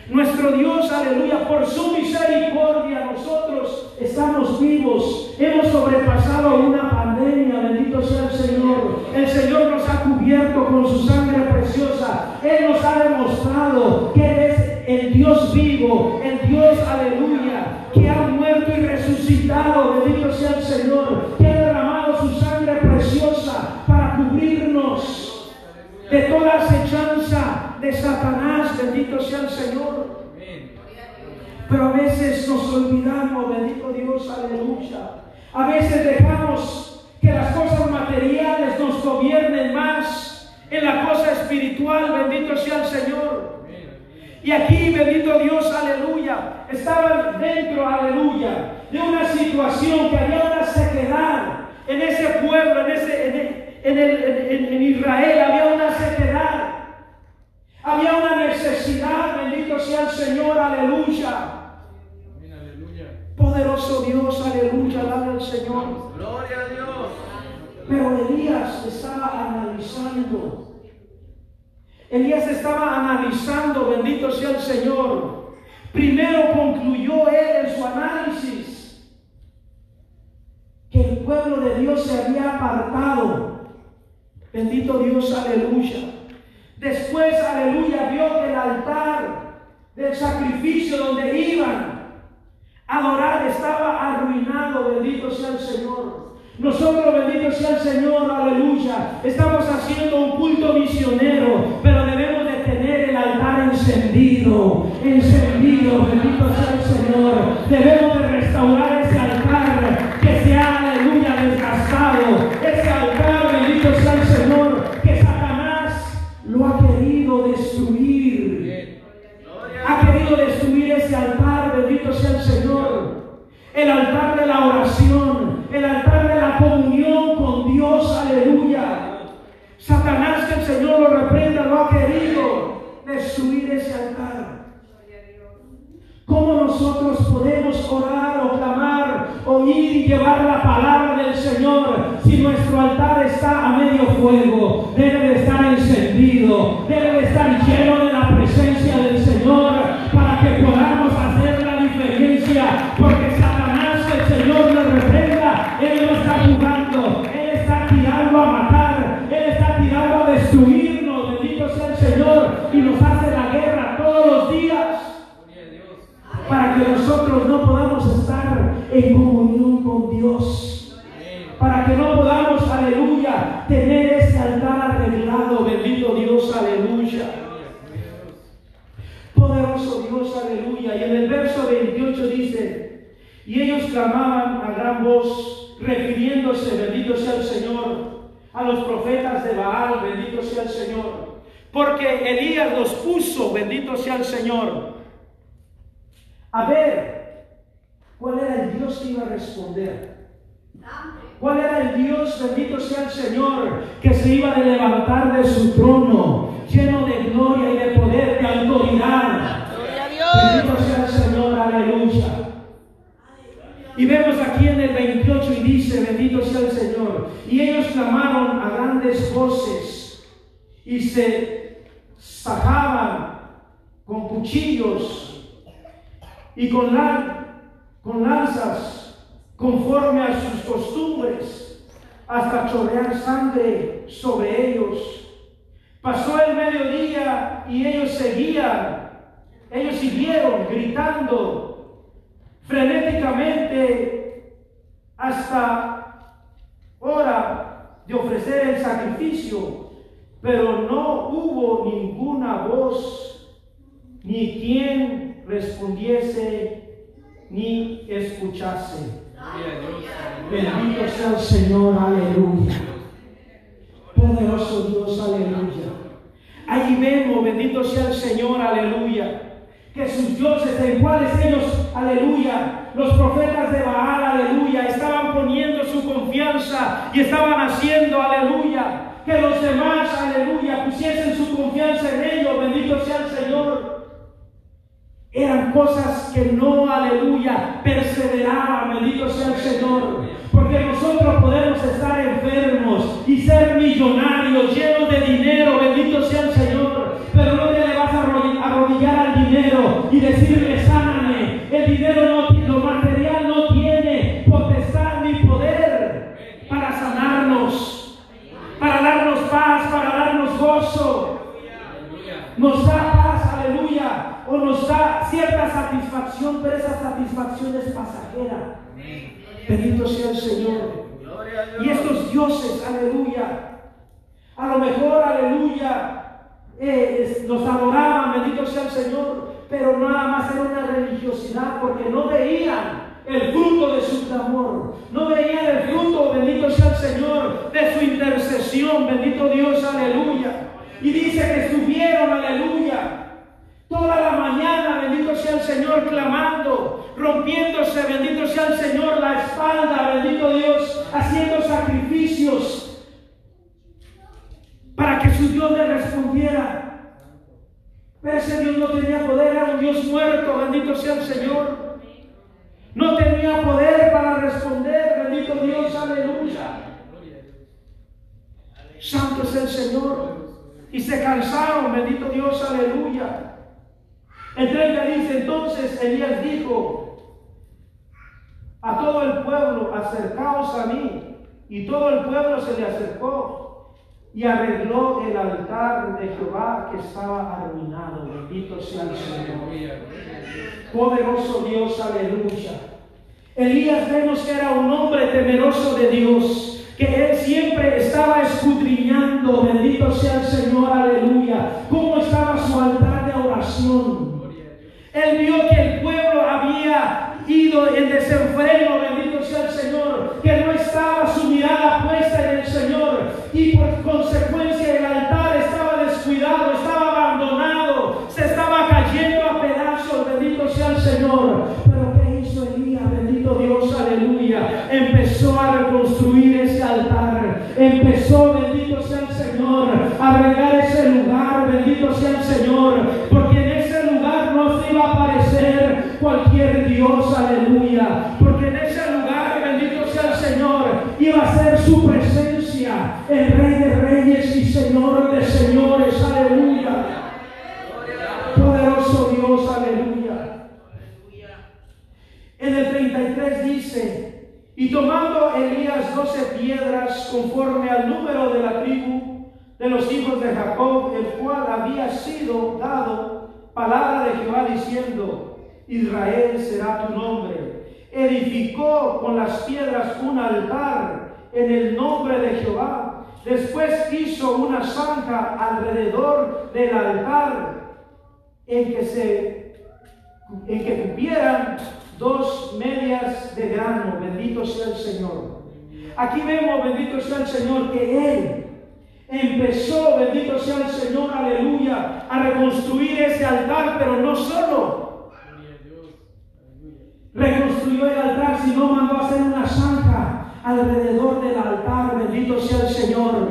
Nuestro 0.10 0.51
Dios, 0.51 0.92
aleluya, 0.92 1.48
por 1.48 1.66
su 1.66 1.92
misericordia 1.92 3.12
nosotros 3.13 3.95
estamos 4.00 4.62
vivos. 4.62 5.36
Hemos 5.39 5.67
sobrepasado 5.70 6.67
una 6.67 6.88
pandemia, 7.17 7.59
bendito 7.62 8.01
sea 8.01 8.25
el 8.25 8.31
Señor. 8.31 9.00
El 9.13 9.27
Señor 9.27 9.71
nos 9.71 9.89
ha 9.89 10.03
cubierto 10.03 10.67
con 10.67 10.88
su 10.88 11.07
sangre 11.07 11.39
preciosa. 11.51 12.39
Él 12.43 12.69
nos 12.69 12.83
ha 12.83 13.03
demostrado 13.03 14.13
que 14.13 14.47
es 14.47 14.77
el 14.88 15.13
Dios 15.13 15.53
vivo, 15.53 16.21
el 16.24 16.47
Dios, 16.47 16.77
aleluya, 16.88 17.89
que 17.93 18.09
ha 18.09 18.27
muerto 18.27 18.71
y 18.77 18.86
resucitado, 18.86 20.01
bendito 20.01 20.31
sea 20.31 20.51
el 20.57 20.63
Señor, 20.63 21.36
que 21.38 21.47
ha 21.47 21.53
derramado 21.53 22.19
su 22.19 22.39
sangre 22.39 22.75
preciosa 22.75 23.83
para 23.88 24.17
cubrirnos 24.17 25.53
de 26.09 26.21
toda 26.21 26.53
acechanza 26.53 27.75
de 27.81 27.91
Satanás, 27.91 28.77
bendito 28.81 29.19
sea 29.19 29.41
el 29.41 29.50
Señor. 29.50 30.17
Pero 31.69 31.83
a 31.83 31.91
veces 31.91 32.47
nos 32.47 32.74
olvidamos, 32.74 33.50
bendito 33.50 33.91
Dios, 33.91 34.29
aleluya. 34.29 35.24
A 35.53 35.67
veces 35.67 36.05
dejamos 36.05 36.97
que 37.21 37.31
las 37.31 37.55
cosas 37.55 37.89
materiales 37.89 38.79
nos 38.79 39.03
gobiernen 39.03 39.74
más 39.74 40.55
en 40.69 40.86
la 40.86 41.07
cosa 41.07 41.31
espiritual, 41.31 42.27
bendito 42.29 42.57
sea 42.57 42.83
el 42.83 42.86
Señor. 42.86 43.57
Y 44.43 44.51
aquí, 44.51 44.91
bendito 44.91 45.39
Dios, 45.39 45.74
aleluya, 45.74 46.65
estaban 46.71 47.39
dentro, 47.39 47.88
aleluya, 47.88 48.83
de 48.91 49.00
una 49.00 49.25
situación 49.25 50.09
que 50.09 50.17
había 50.17 50.43
una 50.43 50.63
sequedad 50.63 51.57
en 51.88 52.01
ese 52.01 52.27
pueblo, 52.45 52.86
en 52.86 52.91
ese, 52.91 53.27
en, 53.83 54.74
en, 54.74 54.83
Israel 54.83 55.39
había 55.41 55.65
una 55.74 55.91
sequedad, 55.91 56.74
había 57.83 58.15
una 58.15 58.47
necesidad, 58.47 59.38
bendito 59.43 59.79
sea 59.79 60.01
el 60.01 60.09
Señor, 60.09 60.57
aleluya. 60.57 61.57
Poderoso 63.36 64.01
Dios, 64.01 64.45
aleluya, 64.45 65.03
dale 65.03 65.31
al 65.31 65.41
Señor. 65.41 66.13
Gloria 66.17 66.57
a 66.59 66.74
Dios. 66.74 66.97
Pero 67.88 68.27
Elías 68.29 68.86
estaba 68.86 69.50
analizando. 69.50 70.82
Elías 72.10 72.48
estaba 72.48 73.00
analizando, 73.00 73.89
bendito 73.89 74.32
sea 74.32 74.51
el 74.51 74.60
Señor. 74.60 75.56
Primero 75.94 76.53
concluyó 76.53 77.27
él 77.29 77.65
en 77.65 77.75
su 77.75 77.86
análisis 77.86 79.12
que 80.89 81.01
el 81.01 81.17
pueblo 81.20 81.58
de 81.58 81.79
Dios 81.79 82.03
se 82.03 82.24
había 82.24 82.56
apartado 82.56 83.48
Bendito 84.58 84.98
Dios, 85.00 85.32
aleluya. 85.38 86.00
Después, 86.77 87.36
aleluya, 87.36 88.10
vio 88.10 88.41
que 88.41 88.50
el 88.50 88.56
altar 88.56 89.70
del 89.96 90.15
sacrificio 90.15 90.98
donde 90.98 91.38
iban 91.39 91.98
Adorar 92.88 93.46
estaba 93.48 94.15
arruinado, 94.15 94.96
bendito 94.96 95.29
sea 95.29 95.50
el 95.50 95.60
Señor. 95.60 96.37
Nosotros, 96.59 97.13
bendito 97.13 97.51
sea 97.51 97.77
el 97.77 97.79
Señor, 97.81 98.31
aleluya. 98.31 99.19
Estamos 99.23 99.63
haciendo 99.69 100.19
un 100.19 100.31
culto 100.37 100.73
misionero, 100.73 101.79
pero 101.83 102.03
debemos 102.03 102.45
de 102.45 102.57
tener 102.63 103.09
el 103.11 103.15
altar 103.15 103.69
encendido, 103.71 104.87
encendido, 105.03 106.07
bendito 106.07 106.49
sea 106.55 106.73
el 106.73 106.81
Señor. 106.83 107.33
Debemos 107.69 108.19
de 108.19 108.27
restaurar 108.27 109.03
ese 109.03 109.19
altar 109.19 109.26
nuestro 142.77 142.81
altar 142.81 143.25
está 143.25 143.65
a 143.65 143.77
medio 143.77 144.05
fuego? 144.05 144.93
Debe 144.96 145.29
de 145.29 145.36
estar 145.39 145.65
encendido, 145.65 146.86
debe 146.88 147.12
de 147.13 147.24
estar 147.24 147.65
lleno 147.65 148.05
de 148.05 148.13
la 148.13 148.36
presencia 148.36 148.98
del 148.98 149.25
Señor 149.25 149.74
para 150.13 150.39
que 150.39 150.63
podamos 150.63 151.13
hacer 151.13 151.65
la 151.65 151.81
diferencia. 151.81 152.93
Bendito 187.07 187.17
sea 187.17 187.35
el 187.35 187.43
Señor, 187.43 188.17
a 188.53 188.63
los 188.63 188.83
profetas 188.83 189.43
de 189.43 189.53
Baal, 189.53 190.01
bendito 190.01 190.41
sea 190.41 190.63
el 190.63 190.69
Señor. 190.69 191.37
Porque 191.71 192.29
Elías 192.29 192.77
los 192.77 192.89
puso, 192.95 193.53
bendito 193.53 193.95
sea 193.95 194.17
el 194.17 194.25
Señor 194.25 194.97
a 196.51 196.65
ver 196.65 197.47
cuál 198.17 198.39
era 198.39 198.63
el 198.63 198.77
Dios 198.79 198.97
que 198.97 199.09
iba 199.09 199.23
a 199.23 199.29
responder. 199.29 200.17
¿Cuál 201.39 201.59
era 201.59 201.91
el 201.91 202.03
Dios, 202.03 202.41
bendito 202.41 202.79
sea 202.79 203.03
el 203.03 203.09
Señor, 203.11 203.83
que 204.01 204.13
se 204.13 204.35
iba 204.35 204.53
a 204.53 204.59
levantar 204.59 205.37
de 205.37 205.47
su 205.47 205.73
trono, 205.73 206.49
lleno 206.67 207.05
de 207.05 207.29
gloria 207.29 207.69
y 207.69 207.77
de 207.77 207.99
poder, 207.99 208.41
de 208.41 208.47
autoridad? 208.47 209.67
Bendito 210.35 210.77
sea 210.81 211.05
el 211.05 211.11
Señor, 211.11 211.59
aleluya. 211.59 212.47
Y 213.98 214.06
vemos 214.06 214.39
aquí 214.39 214.68
en 214.68 214.80
el 214.80 214.94
28 214.94 215.54
y 215.54 215.63
dice, 215.63 216.01
bendito 216.01 216.46
sea 216.46 216.62
el 216.62 216.72
Señor. 216.72 217.30
Y 217.50 217.62
ellos 217.62 217.88
clamaron 217.88 218.60
a 218.60 218.70
grandes 218.70 219.34
voces 219.34 220.24
y 220.86 221.01
se 221.01 221.82
sacaban 222.16 223.39
con 224.06 224.27
cuchillos 224.27 225.51
y 226.56 226.70
con, 226.70 226.96
con 228.04 228.22
lanzas 228.22 229.25
conforme 229.56 230.22
a 230.22 230.42
sus 230.42 230.62
costumbres 230.62 231.84
hasta 232.27 232.72
chorrear 232.72 233.18
sangre 233.18 234.06
sobre 234.08 234.74
ellos. 234.74 235.27
Pasó 236.01 236.39
el 236.39 236.56
mediodía 236.56 237.66
y 237.68 237.86
ellos 237.86 238.12
seguían, 238.12 239.10
ellos 239.72 239.96
siguieron 239.96 240.68
gritando 240.70 241.66
frenéticamente 242.67 244.53
hasta 245.17 246.43
hora 247.00 248.01
de 248.05 248.13
ofrecer 248.13 248.69
el 248.69 248.81
sacrificio, 248.81 249.91
pero 250.41 250.81
no 250.83 251.29
hubo 251.29 251.86
ninguna 251.91 252.67
voz 252.67 253.57
ni 254.24 254.59
quien 254.59 255.43
respondiese 255.47 256.83
ni 257.50 258.05
escuchase. 258.09 259.27
Bendito 260.51 261.07
sea 261.07 261.29
el 261.31 261.39
Señor, 261.39 261.97
aleluya. 261.97 262.75
Poderoso 264.15 264.83
Dios, 264.89 265.19
aleluya. 265.19 265.88
Allí 266.67 266.95
vemos, 266.97 267.43
bendito 267.43 267.83
sea 267.83 268.07
el 268.07 268.13
Señor, 268.13 268.62
aleluya. 268.62 269.47
Que 269.98 270.08
sus 270.08 270.38
dioses 270.38 270.80
en 270.80 271.01
cuales 271.01 271.32
ellos, 271.44 271.89
aleluya, 271.96 272.92
los 272.94 273.13
profetas 273.16 273.72
de 273.72 273.82
Baal, 273.82 274.24
aleluya, 274.25 274.84
estaban 274.84 275.34
poniendo 275.34 275.84
su 275.86 276.06
confianza 276.06 277.10
y 277.12 277.22
estaban 277.22 277.60
haciendo, 277.62 278.22
aleluya, 278.22 279.24
que 279.25 279.42
los 279.42 279.60
demás, 279.60 280.08
aleluya, 280.22 280.86
pusiesen 280.86 281.36
su 281.36 281.58
confianza 281.58 282.12
en 282.13 282.24
ellos, 282.25 282.60
bendito 282.60 283.00
sea 283.06 283.25
el 283.25 283.44
Señor. 283.44 284.08
Eran 285.32 285.72
cosas 285.72 286.32
que 286.32 286.51
no, 286.51 286.88
aleluya, 286.88 287.82
perseveraban, 287.84 289.00
bendito 289.00 289.27
sea 289.30 289.48
el 289.48 289.56
Señor. 289.56 290.27
Porque 290.51 290.80
nosotros 290.80 291.42
podemos 291.42 291.84
estar 291.84 292.20
enfermos 292.22 293.24
y 293.25 293.42
ser 293.42 293.77
millonarios, 293.77 294.75
llenos 294.75 295.06
nos 314.77 314.88
da 314.88 315.27
cierta 315.29 315.69
satisfacción, 315.69 316.60
pero 316.62 316.77
esa 316.77 317.01
satisfacción 317.01 317.75
es 317.75 317.93
pasajera. 317.93 318.79
Bendito 319.67 320.07
sea 320.07 320.29
el 320.31 320.38
Señor. 320.38 321.07
Y 321.84 321.89
estos 321.89 322.31
dioses, 322.31 322.86
aleluya, 322.88 323.79
a 324.55 324.67
lo 324.67 324.79
mejor, 324.79 325.24
aleluya, 325.24 326.24
eh, 326.79 327.46
los 327.48 327.67
adoraban, 327.67 328.34
bendito 328.34 328.65
sea 328.65 328.84
el 328.84 328.91
Señor, 328.91 329.53
pero 329.69 329.98
nada 329.98 330.27
más 330.27 330.51
era 330.53 330.62
una 330.62 330.86
religiosidad 330.86 331.81
porque 331.81 332.10
no 332.10 332.27
veían 332.27 333.07
el 333.25 333.51
fruto 333.51 333.96
de 333.96 334.01
su 334.01 334.27
clamor, 334.27 334.96
no 335.12 335.29
veían 335.29 335.65
el 335.65 335.89
fruto, 335.89 336.34
bendito 336.34 336.69
sea 336.69 336.89
el 336.89 336.96
Señor, 336.96 337.72
de 337.72 337.93
su 337.93 338.03
intercesión, 338.03 339.07
bendito 339.07 339.50
Dios, 339.50 339.84
aleluya. 339.84 340.51
Y 341.01 341.12
dice 341.12 341.39
que 341.39 341.65
estuvieron, 341.65 342.31
aleluya, 342.31 343.16
Toda 344.07 344.21
la 344.21 344.37
mañana, 344.37 345.01
bendito 345.01 345.35
sea 345.35 345.55
el 345.55 345.59
Señor, 345.59 346.07
clamando, 346.07 347.13
rompiéndose, 347.17 348.03
bendito 348.03 348.47
sea 348.47 348.67
el 348.67 348.77
Señor, 348.77 349.19
la 349.19 349.43
espalda, 349.43 350.13
bendito 350.13 350.49
Dios, 350.53 351.05
haciendo 351.13 351.61
sacrificios 351.61 353.05
para 354.95 355.19
que 355.19 355.29
su 355.31 355.49
Dios 355.49 355.71
le 355.71 355.87
respondiera. 355.87 357.15
Pero 358.21 358.37
ese 358.37 358.61
Dios 358.61 358.77
no 358.77 358.87
tenía 358.91 359.27
poder, 359.27 359.47
era 359.47 359.71
un 359.73 359.79
Dios 359.81 360.05
muerto, 360.05 360.57
bendito 360.57 360.95
sea 360.95 361.15
el 361.15 361.23
Señor. 361.23 361.99
No 362.95 363.17
tenía 363.17 363.61
poder 363.61 364.09
para 364.13 364.35
responder, 364.35 365.23
bendito 365.23 365.53
Dios, 365.55 365.93
aleluya. 365.93 366.95
Santo 369.01 369.43
es 369.43 369.53
el 369.53 369.67
Señor. 369.67 370.47
Y 370.93 371.01
se 371.01 371.21
cansaron, 371.21 371.91
bendito 371.91 372.29
Dios, 372.29 372.63
aleluya. 372.63 373.47
El 374.57 374.71
30 374.71 375.05
dice, 375.05 375.37
entonces 375.41 376.03
Elías 376.03 376.43
dijo 376.43 377.07
a 378.81 378.97
todo 378.99 379.21
el 379.21 379.43
pueblo, 379.43 379.93
acercaos 379.93 380.73
a 380.75 380.85
mí. 380.87 381.35
Y 381.69 381.85
todo 381.85 382.09
el 382.09 382.25
pueblo 382.25 382.59
se 382.61 382.79
le 382.79 382.87
acercó. 382.87 383.65
y 384.33 384.43
arregló 384.43 385.23
el 385.27 385.35
altar 385.35 386.19
de 386.19 386.27
Jehová 386.27 386.89
que 386.91 386.99
estaba 386.99 387.55
arruinado. 387.55 388.29
Bendito 388.31 388.79
sea 388.79 389.03
el 389.03 389.15
Señor. 389.15 389.57
Poderoso 390.93 391.65
Dios, 391.67 391.99
aleluya. 391.99 392.71
Elías 393.55 394.11
vemos 394.11 394.39
que 394.41 394.51
era 394.51 394.71
un 394.73 394.91
hombre 394.91 395.25
temeroso 395.27 395.97
de 395.97 396.09
Dios, 396.09 396.85
que 396.95 397.05
él 397.05 397.35
siempre 397.37 397.97
estaba 397.97 398.43
escudriñando, 398.43 399.63
bendito 399.63 400.11
sea 400.11 400.41
el 400.41 400.45
Señor, 400.45 400.91
aleluya, 400.91 401.87
cómo 401.89 402.17
estaba 402.17 402.59
su 402.59 402.79
altar 402.79 403.25
de 403.25 403.47
oración. 403.49 404.27
Él 405.13 405.37
vio 405.39 405.67
que 405.67 405.81
el 405.81 406.01
pueblo 406.01 406.41
había 407.86 407.98
ido 407.98 407.98
en 407.98 408.10
desenfreno, 408.10 409.00
bendito 409.01 409.43
sea 409.43 409.67
el 409.67 409.72
Señor, 409.72 410.36
que 410.41 410.57
no 410.57 410.72
estaba 410.72 411.34
su 411.34 411.48
mirada 411.48 412.03
puesta 412.03 412.51
en 412.51 412.60
el 412.60 412.65
Señor 412.65 413.31
y 413.53 413.77
por 413.77 414.01
consecuencia 414.03 414.98
el 414.98 415.05
altar 415.05 415.57
estaba 415.57 416.03
descuidado, 416.03 416.74
estaba 416.74 417.12
abandonado, 417.12 418.27
se 418.29 418.46
estaba 418.46 418.88
cayendo 418.89 419.43
a 419.43 419.62
pedazos, 419.62 420.25
bendito 420.34 420.67
sea 420.69 420.89
el 420.89 420.98
Señor. 420.98 421.67
Pero 421.86 422.13
¿qué 422.13 422.39
hizo 422.41 422.67
Elías? 422.75 423.12
Bendito 423.12 423.55
Dios, 423.55 423.96
aleluya. 424.00 424.88
Empezó 424.91 425.60
a 425.60 425.77
reconstruir 425.77 426.62
ese 426.62 426.84
altar, 426.84 427.62
empezó, 427.77 428.53
bendito 428.53 429.01
sea 429.01 429.19
el 429.19 429.36
Señor, 429.36 429.88
a 430.19 430.38
regar 430.38 430.75
ese 430.75 431.10
lugar, 431.10 431.72
bendito 431.72 432.13
sea 432.13 432.29
el 432.29 432.43
Señor, 432.43 433.01
porque 433.29 433.63
en 433.63 433.72
ese 433.72 434.03
lugar 434.12 434.55
no 434.55 434.81
se 434.81 434.91
iba 434.91 435.03
a 435.03 435.13
aparecer 435.13 436.17
cualquier 436.19 436.76
Elías 455.55 456.15
doce 456.15 456.57
piedras 456.57 457.29
conforme 457.31 457.89
al 457.89 458.10
número 458.10 458.50
de 458.50 458.60
la 458.60 458.84
tribu 458.84 459.48
de 459.79 459.89
los 459.89 460.12
hijos 460.12 460.41
de 460.41 460.53
Jacob, 460.53 461.13
el 461.15 461.25
cual 461.41 461.65
había 461.67 462.10
sido 462.10 462.77
dado 462.79 463.50
palabra 463.74 464.25
de 464.25 464.38
Jehová 464.38 464.67
diciendo, 464.69 465.60
Israel 465.88 466.60
será 466.60 467.07
tu 467.07 467.13
nombre. 467.13 467.86
Edificó 468.12 469.22
con 469.22 469.36
las 469.36 469.63
piedras 469.63 470.17
un 470.22 470.39
altar 470.39 471.36
en 471.53 471.72
el 471.72 471.96
nombre 471.96 472.39
de 472.39 472.50
Jehová. 472.62 473.25
Después 473.46 474.12
hizo 474.12 474.57
una 474.57 474.84
zanja 474.84 475.55
alrededor 475.60 476.72
del 476.74 476.96
altar 476.96 477.75
en 478.65 478.93
que 478.93 479.05
se 479.05 479.67
en 480.67 480.84
que 480.86 481.13
dos 482.17 482.75
medias 482.77 483.55
de 483.55 483.69
grano. 483.69 484.19
Bendito 484.19 484.65
sea 484.65 484.88
el 484.88 484.95
Señor. 484.95 485.57
Aquí 486.15 486.41
vemos, 486.41 486.83
bendito 486.83 487.21
sea 487.21 487.39
el 487.39 487.47
Señor, 487.47 487.91
que 487.91 488.33
Él 488.33 488.65
empezó, 489.29 490.17
bendito 490.17 490.57
sea 490.57 490.88
el 490.88 490.89
Señor, 490.89 491.31
aleluya, 491.31 492.25
a 492.29 492.43
reconstruir 492.43 493.21
ese 493.21 493.45
altar, 493.45 493.97
pero 494.00 494.21
no 494.21 494.36
solo 494.36 495.31
reconstruyó 497.33 498.09
el 498.09 498.17
altar, 498.17 498.59
sino 498.63 498.88
mandó 498.88 499.17
a 499.17 499.27
hacer 499.27 499.41
una 499.43 499.67
zanja 499.67 500.53
alrededor 500.63 501.41
del 501.41 501.55
altar, 501.55 502.17
bendito 502.17 502.59
sea 502.59 502.88
el 502.88 502.89
Señor. 502.89 503.50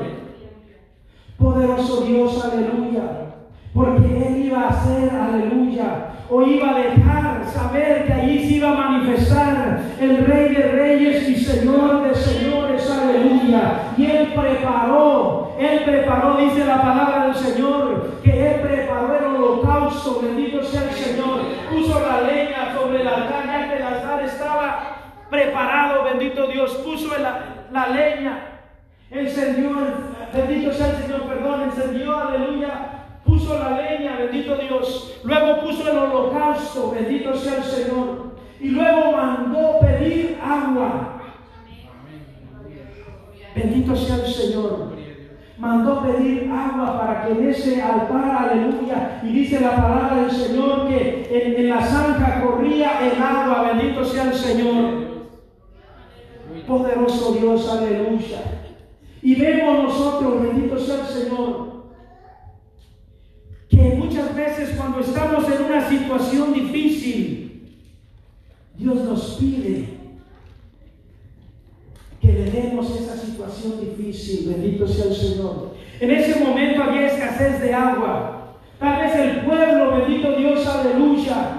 Poderoso 1.38 2.00
Dios, 2.00 2.44
aleluya. 2.44 3.34
Porque 3.72 4.28
Él 4.28 4.46
iba 4.46 4.62
a 4.62 4.68
hacer, 4.68 5.10
aleluya, 5.10 6.14
o 6.28 6.42
iba 6.42 6.70
a 6.70 6.78
dejar 6.78 7.35
saber 7.56 8.06
que 8.06 8.12
allí 8.12 8.38
se 8.46 8.54
iba 8.56 8.70
a 8.70 8.74
manifestar 8.74 9.80
el 9.98 10.26
Rey 10.26 10.54
de 10.54 10.62
Reyes 10.72 11.28
y 11.28 11.36
Señor 11.36 12.06
de 12.06 12.14
Señores, 12.14 12.90
aleluya. 12.90 13.92
Y 13.96 14.06
Él 14.06 14.32
preparó, 14.34 15.56
Él 15.58 15.80
preparó, 15.84 16.36
dice 16.36 16.64
la 16.66 16.82
palabra 16.82 17.26
del 17.26 17.34
Señor, 17.34 18.20
que 18.22 18.50
Él 18.50 18.60
preparó 18.60 19.16
el 19.18 19.24
holocausto, 19.24 20.20
bendito 20.22 20.62
sea 20.64 20.82
el 20.82 20.90
Señor. 20.90 21.40
Puso 21.70 22.00
la 22.00 22.20
leña 22.20 22.74
sobre 22.76 23.00
el 23.00 23.08
altar, 23.08 23.46
ya 23.46 23.68
que 23.68 23.76
el 23.76 23.82
altar 23.82 24.22
estaba 24.22 24.96
preparado, 25.30 26.04
bendito 26.04 26.46
Dios, 26.48 26.74
puso 26.84 27.16
la, 27.18 27.40
la 27.72 27.86
leña, 27.88 28.38
encendió, 29.10 29.70
bendito 30.32 30.72
sea 30.72 30.90
el 30.90 30.96
Señor, 30.96 31.22
perdón, 31.22 31.62
encendió, 31.62 32.18
aleluya, 32.18 33.05
puso 33.26 33.58
la 33.58 33.80
leña, 33.80 34.16
bendito 34.16 34.56
Dios. 34.56 35.20
Luego 35.24 35.60
puso 35.60 35.90
el 35.90 35.98
holocausto, 35.98 36.92
bendito 36.92 37.34
sea 37.34 37.56
el 37.56 37.64
Señor. 37.64 38.36
Y 38.60 38.68
luego 38.68 39.12
mandó 39.12 39.80
pedir 39.80 40.38
agua. 40.42 41.20
Bendito 43.54 43.96
sea 43.96 44.16
el 44.16 44.26
Señor. 44.26 44.96
Mandó 45.58 46.02
pedir 46.02 46.50
agua 46.50 47.00
para 47.00 47.24
que 47.24 47.32
en 47.32 47.48
ese 47.48 47.82
altar, 47.82 48.50
aleluya, 48.50 49.20
y 49.22 49.28
dice 49.28 49.60
la 49.60 49.74
palabra 49.74 50.22
del 50.22 50.30
Señor 50.30 50.86
que 50.86 51.28
en, 51.30 51.64
en 51.64 51.70
la 51.70 51.80
zanja 51.80 52.42
corría 52.42 53.00
el 53.00 53.22
agua, 53.22 53.72
bendito 53.72 54.04
sea 54.04 54.24
el 54.24 54.34
Señor. 54.34 55.06
Poderoso 56.66 57.32
Dios, 57.32 57.68
aleluya. 57.70 58.40
Y 59.22 59.34
vemos 59.34 59.84
nosotros, 59.84 60.42
bendito 60.42 60.78
sea 60.78 61.00
el 61.00 61.06
Señor, 61.06 61.75
que 63.76 63.94
muchas 63.96 64.34
veces 64.34 64.74
cuando 64.76 65.00
estamos 65.00 65.44
en 65.50 65.64
una 65.64 65.86
situación 65.88 66.54
difícil, 66.54 67.68
Dios 68.78 68.96
nos 69.04 69.36
pide 69.38 69.88
que 72.20 72.32
le 72.32 72.50
demos 72.50 72.90
esa 72.90 73.16
situación 73.16 73.80
difícil, 73.80 74.48
bendito 74.48 74.88
sea 74.88 75.06
el 75.06 75.14
Señor. 75.14 75.74
En 76.00 76.10
ese 76.10 76.40
momento 76.40 76.82
había 76.82 77.06
escasez 77.06 77.60
de 77.60 77.74
agua. 77.74 78.56
Tal 78.78 79.02
vez 79.02 79.14
el 79.14 79.44
pueblo, 79.44 79.98
bendito 79.98 80.36
Dios, 80.36 80.66
aleluya, 80.66 81.55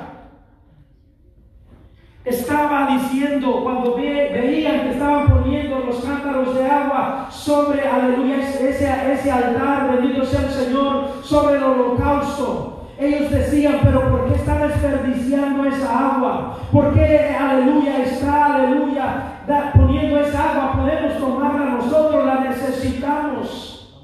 estaba 2.29 2.87
diciendo 2.87 3.61
cuando 3.63 3.95
veían 3.95 4.81
que 4.81 4.89
estaban 4.91 5.27
poniendo 5.27 5.79
los 5.79 6.03
cántaros 6.03 6.55
de 6.55 6.65
agua 6.65 7.27
sobre, 7.31 7.87
aleluya, 7.87 8.37
ese, 8.37 8.69
ese 9.13 9.31
altar, 9.31 9.89
bendito 9.91 10.25
sea 10.25 10.41
el 10.41 10.49
Señor, 10.49 11.09
sobre 11.23 11.57
el 11.57 11.63
holocausto. 11.63 12.73
Ellos 12.99 13.29
decían, 13.29 13.79
pero 13.83 14.09
¿por 14.09 14.25
qué 14.27 14.35
está 14.35 14.67
desperdiciando 14.67 15.65
esa 15.65 16.15
agua? 16.15 16.57
¿Por 16.71 16.93
qué, 16.93 17.35
aleluya, 17.39 18.03
está, 18.03 18.55
aleluya, 18.55 19.41
poniendo 19.75 20.19
esa 20.19 20.51
agua? 20.51 20.81
Podemos 20.81 21.17
tomarla 21.17 21.65
nosotros, 21.65 22.25
la 22.25 22.39
necesitamos. 22.41 24.03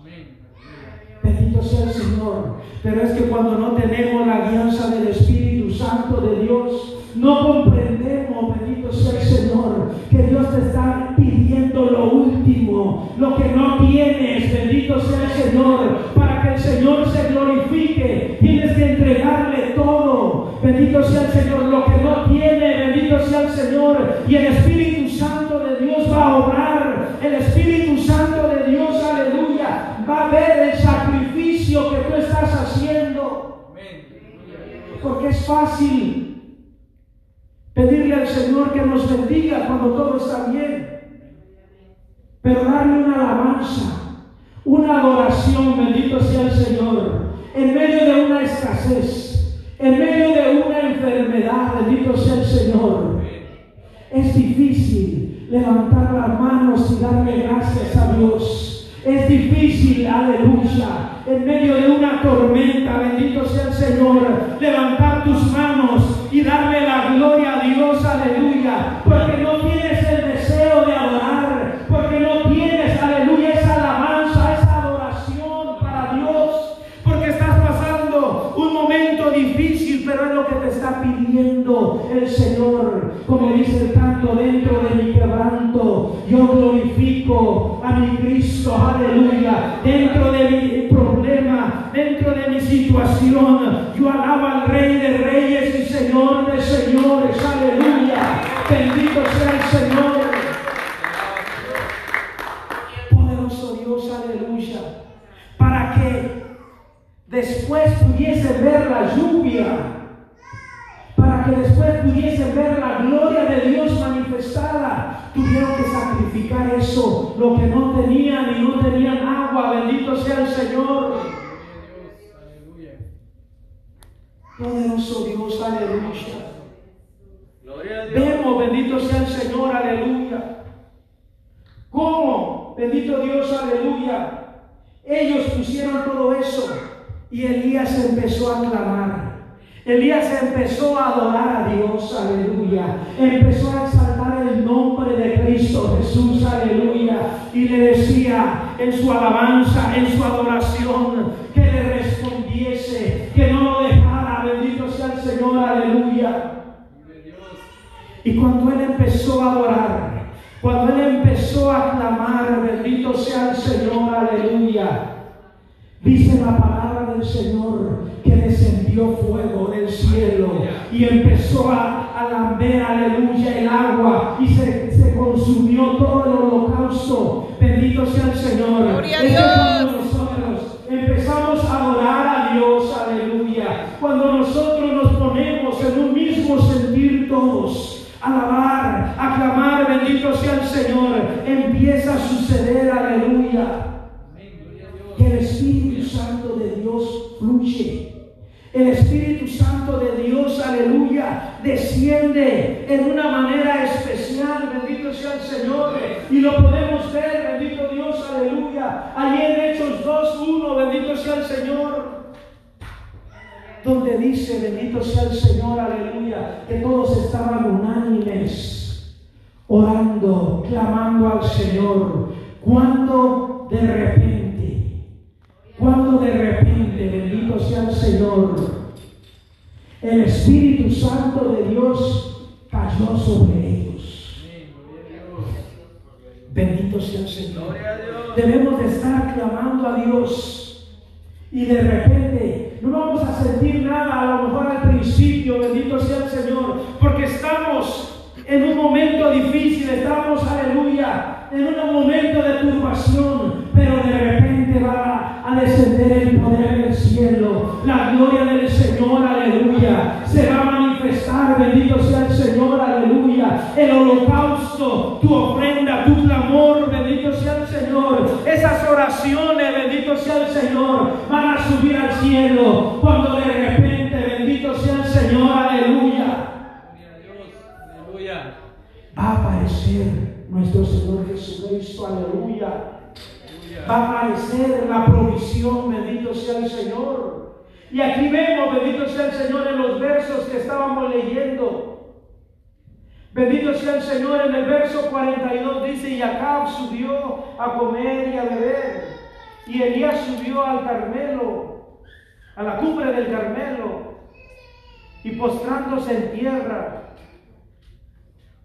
Bendito 1.24 1.62
sea 1.64 1.84
el 1.86 1.92
Señor. 1.92 2.58
Pero 2.84 3.02
es 3.02 3.12
que 3.14 3.24
cuando 3.24 3.58
no 3.58 3.72
tenemos 3.72 4.28
la 4.28 4.50
guianza 4.50 4.90
del 4.90 5.08
Espíritu 5.08 5.74
Santo 5.74 6.22
de 6.22 6.44
Dios, 6.44 7.03
no 7.16 7.48
comprendemos, 7.48 8.60
bendito 8.60 8.92
sea 8.92 9.22
el 9.22 9.28
Señor, 9.28 9.92
que 10.10 10.18
Dios 10.24 10.50
te 10.52 10.68
está 10.68 11.14
pidiendo 11.16 11.86
lo 11.86 12.12
último, 12.12 13.14
lo 13.18 13.36
que 13.36 13.50
no 13.50 13.88
tienes, 13.88 14.52
bendito 14.52 15.00
sea 15.00 15.24
el 15.24 15.44
Señor, 15.44 15.98
para 16.16 16.42
que 16.42 16.54
el 16.56 16.60
Señor 16.60 17.08
se 17.10 17.30
glorifique. 17.30 18.38
Tienes 18.42 18.76
que 18.76 18.92
entregarle 18.94 19.74
todo, 19.76 20.60
bendito 20.64 21.04
sea 21.04 21.22
el 21.24 21.32
Señor, 21.32 21.64
lo 21.66 21.86
que 21.86 22.04
no 22.04 22.26
tiene, 22.26 22.78
bendito 22.78 23.20
sea 23.20 23.42
el 23.42 23.50
Señor, 23.50 24.18
y 24.28 24.36
el 24.36 24.46
Espíritu 24.48 25.10
Santo 25.10 25.60
de 25.60 25.86
Dios 25.86 26.12
va 26.12 26.24
a 26.24 26.38
obrar, 26.38 27.20
el 27.22 27.34
Espíritu 27.36 28.02
Santo 28.02 28.48
de 28.48 28.72
Dios, 28.72 29.04
aleluya, 29.04 29.98
va 30.10 30.26
a 30.26 30.30
ver 30.30 30.70
el 30.72 30.80
sacrificio 30.80 31.92
que 31.92 31.98
tú 32.10 32.16
estás 32.16 32.54
haciendo. 32.54 33.42
Porque 35.02 35.28
es 35.28 35.46
fácil 35.46 36.24
Pedirle 37.74 38.14
al 38.14 38.28
Señor 38.28 38.72
que 38.72 38.82
bendiga 39.10 39.68
cuando 39.68 39.94
todo 39.94 40.18
está 40.18 40.52
bien. 40.52 40.94
Pero 42.42 42.66
darle 42.66 43.06
una 43.06 43.16
alabanza, 43.16 44.20
una 44.66 45.00
adoración, 45.00 45.78
bendito 45.78 46.20
sea 46.20 46.42
el 46.42 46.52
Señor, 46.52 47.34
en 47.56 47.74
medio 47.74 48.06
de 48.06 48.26
una 48.26 48.42
escasez, 48.42 49.64
en 49.80 50.00
medio 50.00 50.30
de 50.30 50.64
una 50.68 50.80
enfermedad, 50.80 51.74
bendito 51.86 52.18
sea 52.18 52.36
el 52.36 52.46
Señor. 52.46 53.22
Es 54.12 54.36
difícil 54.36 55.48
levantar 55.50 56.14
las 56.14 56.40
manos 56.40 56.92
y 56.92 57.02
darle 57.02 57.44
gracias 57.44 57.96
a 57.96 58.14
Dios. 58.14 58.92
Es 59.06 59.28
difícil, 59.28 60.08
aleluya, 60.08 61.22
en 61.26 61.46
medio 61.46 61.76
de 61.76 61.90
una 61.90 62.22
tormenta, 62.22 62.98
bendito 62.98 63.46
sea 63.46 63.68
el 63.68 63.74
Señor, 63.74 64.58
levantar 64.60 65.24
tus 65.24 65.52
manos 65.52 66.28
y 66.32 66.42
darle 66.42 66.82
la 66.82 67.14
gloria 67.16 67.53
dentro 84.36 84.82
de 84.82 85.04
mi 85.04 85.14
quebranto, 85.14 86.24
yo 86.28 86.48
glorifico 86.48 87.82
a 87.84 87.94
mi 88.00 88.18
Cristo, 88.18 88.76
aleluya. 88.76 89.80
Dentro 89.84 90.32
de 90.32 90.50
mi 90.50 90.96
problema, 90.96 91.90
dentro 91.94 92.32
de 92.32 92.48
mi 92.50 92.60
situación, 92.60 93.90
yo 93.98 94.10
alabo 94.10 94.48
al 94.48 94.68
Rey 94.68 94.98
de 94.98 95.18
Reyes 95.18 95.80
y 95.80 95.94
Señor 95.94 96.52
de 96.52 96.62
Señores, 96.62 97.38
aleluya. 97.46 98.42
Bendito 98.70 99.22
sea 99.38 99.52
el 99.52 99.90
Señor. 99.90 100.22
Poderoso 103.10 103.76
Dios, 103.76 104.12
aleluya. 104.12 104.80
Para 105.58 105.94
que 105.94 106.44
después 107.28 107.92
pudiese 108.00 108.54
ver 108.62 108.90
la 108.90 109.16
lluvia 109.16 109.94
que 111.44 111.56
después 111.56 111.96
pudiesen 112.04 112.56
ver 112.56 112.80
la 112.80 113.00
gloria 113.00 113.46
de 113.46 113.70
Dios 113.70 113.83
tuvieron 115.34 115.76
que 115.76 115.84
sacrificar 115.84 116.76
eso, 116.76 117.36
lo 117.40 117.56
que 117.56 117.68
no 117.68 118.00
tenían 118.02 118.56
y 118.56 118.62
no 118.62 118.80
tenían 118.80 119.18
agua. 119.28 119.72
Bendito 119.72 120.16
sea 120.16 120.42
el 120.42 120.48
Señor. 120.48 121.22
Poderoso 124.58 125.26
Dios, 125.26 125.62
aleluya. 125.62 126.54
Vemos, 128.14 128.60
bendito 128.60 129.00
sea 129.00 129.20
el 129.20 129.28
Señor, 129.28 129.76
aleluya. 129.76 130.64
¿Cómo? 131.90 132.76
Bendito 132.78 133.20
Dios, 133.20 133.52
aleluya. 133.52 134.40
Ellos 135.04 135.48
pusieron 135.52 136.06
todo 136.06 136.34
eso 136.36 136.70
y 137.30 137.46
Elías 137.46 138.06
empezó 138.06 138.56
a 138.56 138.60
clamar. 138.60 139.34
Elías 139.86 140.42
empezó 140.42 140.98
a 140.98 141.10
adorar 141.10 141.66
a 141.66 141.76
Dios, 141.76 142.18
aleluya. 142.18 142.98
Empezó 143.20 143.72
a 143.72 143.86
exaltar 143.86 144.03
nombre 144.58 145.16
de 145.16 145.42
Cristo 145.42 145.98
Jesús, 146.00 146.46
aleluya. 146.46 147.50
Y 147.54 147.68
le 147.68 147.80
decía 147.80 148.76
en 148.78 148.94
su 148.94 149.12
alabanza, 149.12 149.96
en 149.96 150.08
su 150.08 150.24
adoración, 150.24 151.34
que 151.54 151.62
le 151.62 151.84
respondiese, 151.94 153.30
que 153.34 153.52
no 153.52 153.64
lo 153.64 153.84
dejara, 153.84 154.46
bendito 154.46 154.90
sea 154.90 155.14
el 155.14 155.22
Señor, 155.22 155.58
aleluya. 155.58 156.52
Y 158.24 158.36
cuando 158.36 158.72
él 158.72 158.82
empezó 158.82 159.42
a 159.42 159.52
adorar, 159.52 160.24
cuando 160.62 160.94
él 160.94 161.16
empezó 161.18 161.72
a 161.72 161.92
clamar, 161.92 162.62
bendito 162.64 163.14
sea 163.14 163.52
el 163.52 163.56
Señor, 163.58 164.16
aleluya. 164.16 165.10
Dice 166.02 166.42
la 166.42 166.58
palabra 166.58 167.14
del 167.14 167.26
Señor 167.26 168.12
que 168.24 168.36
descendió 168.36 169.18
fuego 169.18 169.72
del 169.74 169.90
cielo 169.90 170.64
y 170.92 171.06
empezó 171.06 171.72
a 171.72 172.03
lamber, 172.34 172.82
aleluya, 172.82 173.60
el 173.60 173.68
agua 173.68 174.38
y 174.40 174.48
se, 174.48 174.92
se, 174.92 175.16
consumió 175.16 175.98
todo 175.98 176.26
el 176.26 176.32
holocausto. 176.32 177.50
Bendito 177.60 178.06
sea 178.06 178.32
el 178.32 178.36
Señor. 178.38 178.88
Gloria 178.88 179.20
a 179.20 179.22
Dios. 179.22 179.92
nosotros 179.92 180.80
empezamos 180.90 181.64
a 181.66 181.84
adorar 181.84 182.28
a 182.28 182.54
Dios, 182.54 182.98
aleluya. 182.98 183.98
Cuando 184.00 184.34
nosotros 184.34 184.94
nos 184.94 185.14
ponemos 185.14 185.84
en 185.84 186.00
un 186.00 186.14
mismo 186.14 186.60
sentir 186.60 187.30
todos. 187.30 188.08
Alabar, 188.22 189.16
aclamar, 189.18 189.88
bendito 189.88 190.34
sea 190.36 190.54
el 190.54 190.68
Señor. 190.68 191.44
Empieza 191.46 192.16
a 192.16 192.20
suceder, 192.20 192.90
aleluya 192.90 193.94
que 195.18 195.26
el 195.26 195.34
Espíritu 195.40 196.04
Santo 196.08 196.56
de 196.56 196.82
Dios 196.82 197.36
fluye. 197.40 198.14
El 198.74 198.88
Espíritu 198.88 199.48
Santo 199.48 200.00
de 200.00 200.24
Dios, 200.24 200.60
aleluya, 200.60 201.53
desciende 201.64 202.86
en 202.90 203.12
una 203.12 203.30
manera 203.30 203.86
especial, 203.86 204.72
bendito 204.74 205.14
sea 205.14 205.36
el 205.36 205.42
Señor. 205.42 205.94
Y 206.30 206.40
lo 206.40 206.56
podemos 206.58 207.12
ver, 207.14 207.58
bendito 207.60 207.88
Dios, 207.90 208.30
aleluya. 208.30 209.14
Allí 209.16 209.42
en 209.42 209.62
Hechos 209.62 210.06
2.1, 210.06 210.76
bendito 210.78 211.16
sea 211.16 211.36
el 211.36 211.46
Señor. 211.46 212.24
Donde 213.84 214.18
dice, 214.18 214.60
bendito 214.62 215.04
sea 215.04 215.24
el 215.24 215.36
Señor, 215.36 215.80
aleluya, 215.80 216.64
que 216.68 216.76
todos 216.76 217.26
estaban 217.26 217.66
unánimes, 217.66 219.18
orando, 219.68 220.66
clamando 220.70 221.34
al 221.34 221.44
Señor. 221.44 222.34
Cuando 222.62 223.68
de 223.70 223.82
repente 223.82 224.44
cuando 225.84 226.20
de 226.20 226.32
repente, 226.32 227.10
bendito 227.10 227.60
sea 227.60 227.90
el 227.90 227.94
Señor, 227.94 228.83
el 230.04 230.22
Espíritu 230.22 230.94
Santo 230.94 231.54
de 231.54 231.70
Dios 231.70 232.52
cayó 232.70 233.18
sobre 233.18 233.70
ellos. 233.70 234.44
Bendito 236.54 237.02
sea 237.02 237.22
el 237.22 237.30
Señor. 237.30 237.76
Debemos 238.36 238.80
de 238.80 238.88
estar 238.88 239.34
clamando 239.34 239.88
a 239.88 239.96
Dios. 239.96 240.60
Y 241.52 241.66
de 241.66 241.82
repente 241.82 242.80
no 242.82 242.92
vamos 242.92 243.24
a 243.24 243.44
sentir 243.44 243.84
nada, 243.84 244.22
a 244.22 244.26
lo 244.26 244.48
mejor 244.48 244.68
al 244.68 244.90
principio, 244.90 245.60
bendito 245.60 246.00
sea 246.00 246.26
el 246.26 246.30
Señor, 246.30 246.82
porque 247.00 247.26
estamos 247.26 248.13
en 248.48 248.64
un 248.64 248.78
momento 248.78 249.32
difícil, 249.32 249.90
estamos, 249.90 250.42
aleluya, 250.50 251.48
en 251.52 251.68
un 251.68 251.94
momento 251.94 252.42
de 252.42 252.54
turbación, 252.56 253.66
pero 253.74 253.98
de 253.98 254.12
repente 254.12 254.80
va 254.80 255.44
a 255.46 255.60
descender 255.60 256.12
el 256.12 256.40
poder 256.40 256.84
del 256.84 256.94
cielo. 256.94 257.82
La 257.86 258.12
gloria 258.12 258.46
del 258.46 258.68
Señor, 258.68 259.26
aleluya. 259.26 260.24
Se 260.26 260.50
va 260.50 260.62
a 260.62 260.64
manifestar, 260.64 261.60
bendito 261.60 262.00
sea 262.00 262.26
el 262.28 262.34
Señor, 262.34 262.82
aleluya. 262.82 263.72
El 263.78 263.92
holocausto, 263.92 265.20
tu 265.22 265.34
ofrenda, 265.34 266.06
tu 266.06 266.24
clamor, 266.24 266.90
bendito 266.90 267.32
sea 267.34 267.58
el 267.58 267.68
Señor. 267.68 268.42
Esas 268.46 268.90
oraciones, 268.90 269.74
bendito 269.76 270.18
sea 270.18 270.48
el 270.48 270.48
Señor, 270.48 271.12
van 271.30 271.48
a 271.50 271.58
subir 271.68 271.96
al 271.96 272.12
cielo. 272.14 272.73
Aleluya 282.06 282.94
va 283.90 283.96
a 283.96 284.28
aparecer 284.28 284.88
la 284.90 285.06
provisión, 285.06 285.92
bendito 285.92 286.34
sea 286.34 286.60
el 286.60 286.70
Señor. 286.70 287.66
Y 287.92 288.02
aquí 288.02 288.28
vemos, 288.30 288.76
bendito 288.76 289.08
sea 289.08 289.28
el 289.28 289.32
Señor, 289.34 289.68
en 289.68 289.78
los 289.78 290.00
versos 290.00 290.46
que 290.46 290.58
estábamos 290.58 291.10
leyendo. 291.14 292.16
Bendito 293.34 293.74
sea 293.74 293.96
el 293.96 294.02
Señor, 294.02 294.42
en 294.42 294.56
el 294.56 294.66
verso 294.66 295.10
42 295.10 295.84
dice, 295.86 296.10
y 296.10 296.22
Acab 296.22 296.70
subió 296.70 297.46
a 297.60 297.78
comer 297.78 298.34
y 298.34 298.38
a 298.38 298.44
beber. 298.44 299.14
Y 299.66 299.82
Elías 299.82 300.26
subió 300.26 300.64
al 300.64 300.84
Carmelo, 300.84 302.02
a 302.56 302.64
la 302.64 302.78
cumbre 302.78 303.12
del 303.12 303.32
Carmelo, 303.32 304.14
y 305.24 305.32
postrándose 305.32 306.16
en 306.16 306.40
tierra, 306.40 307.14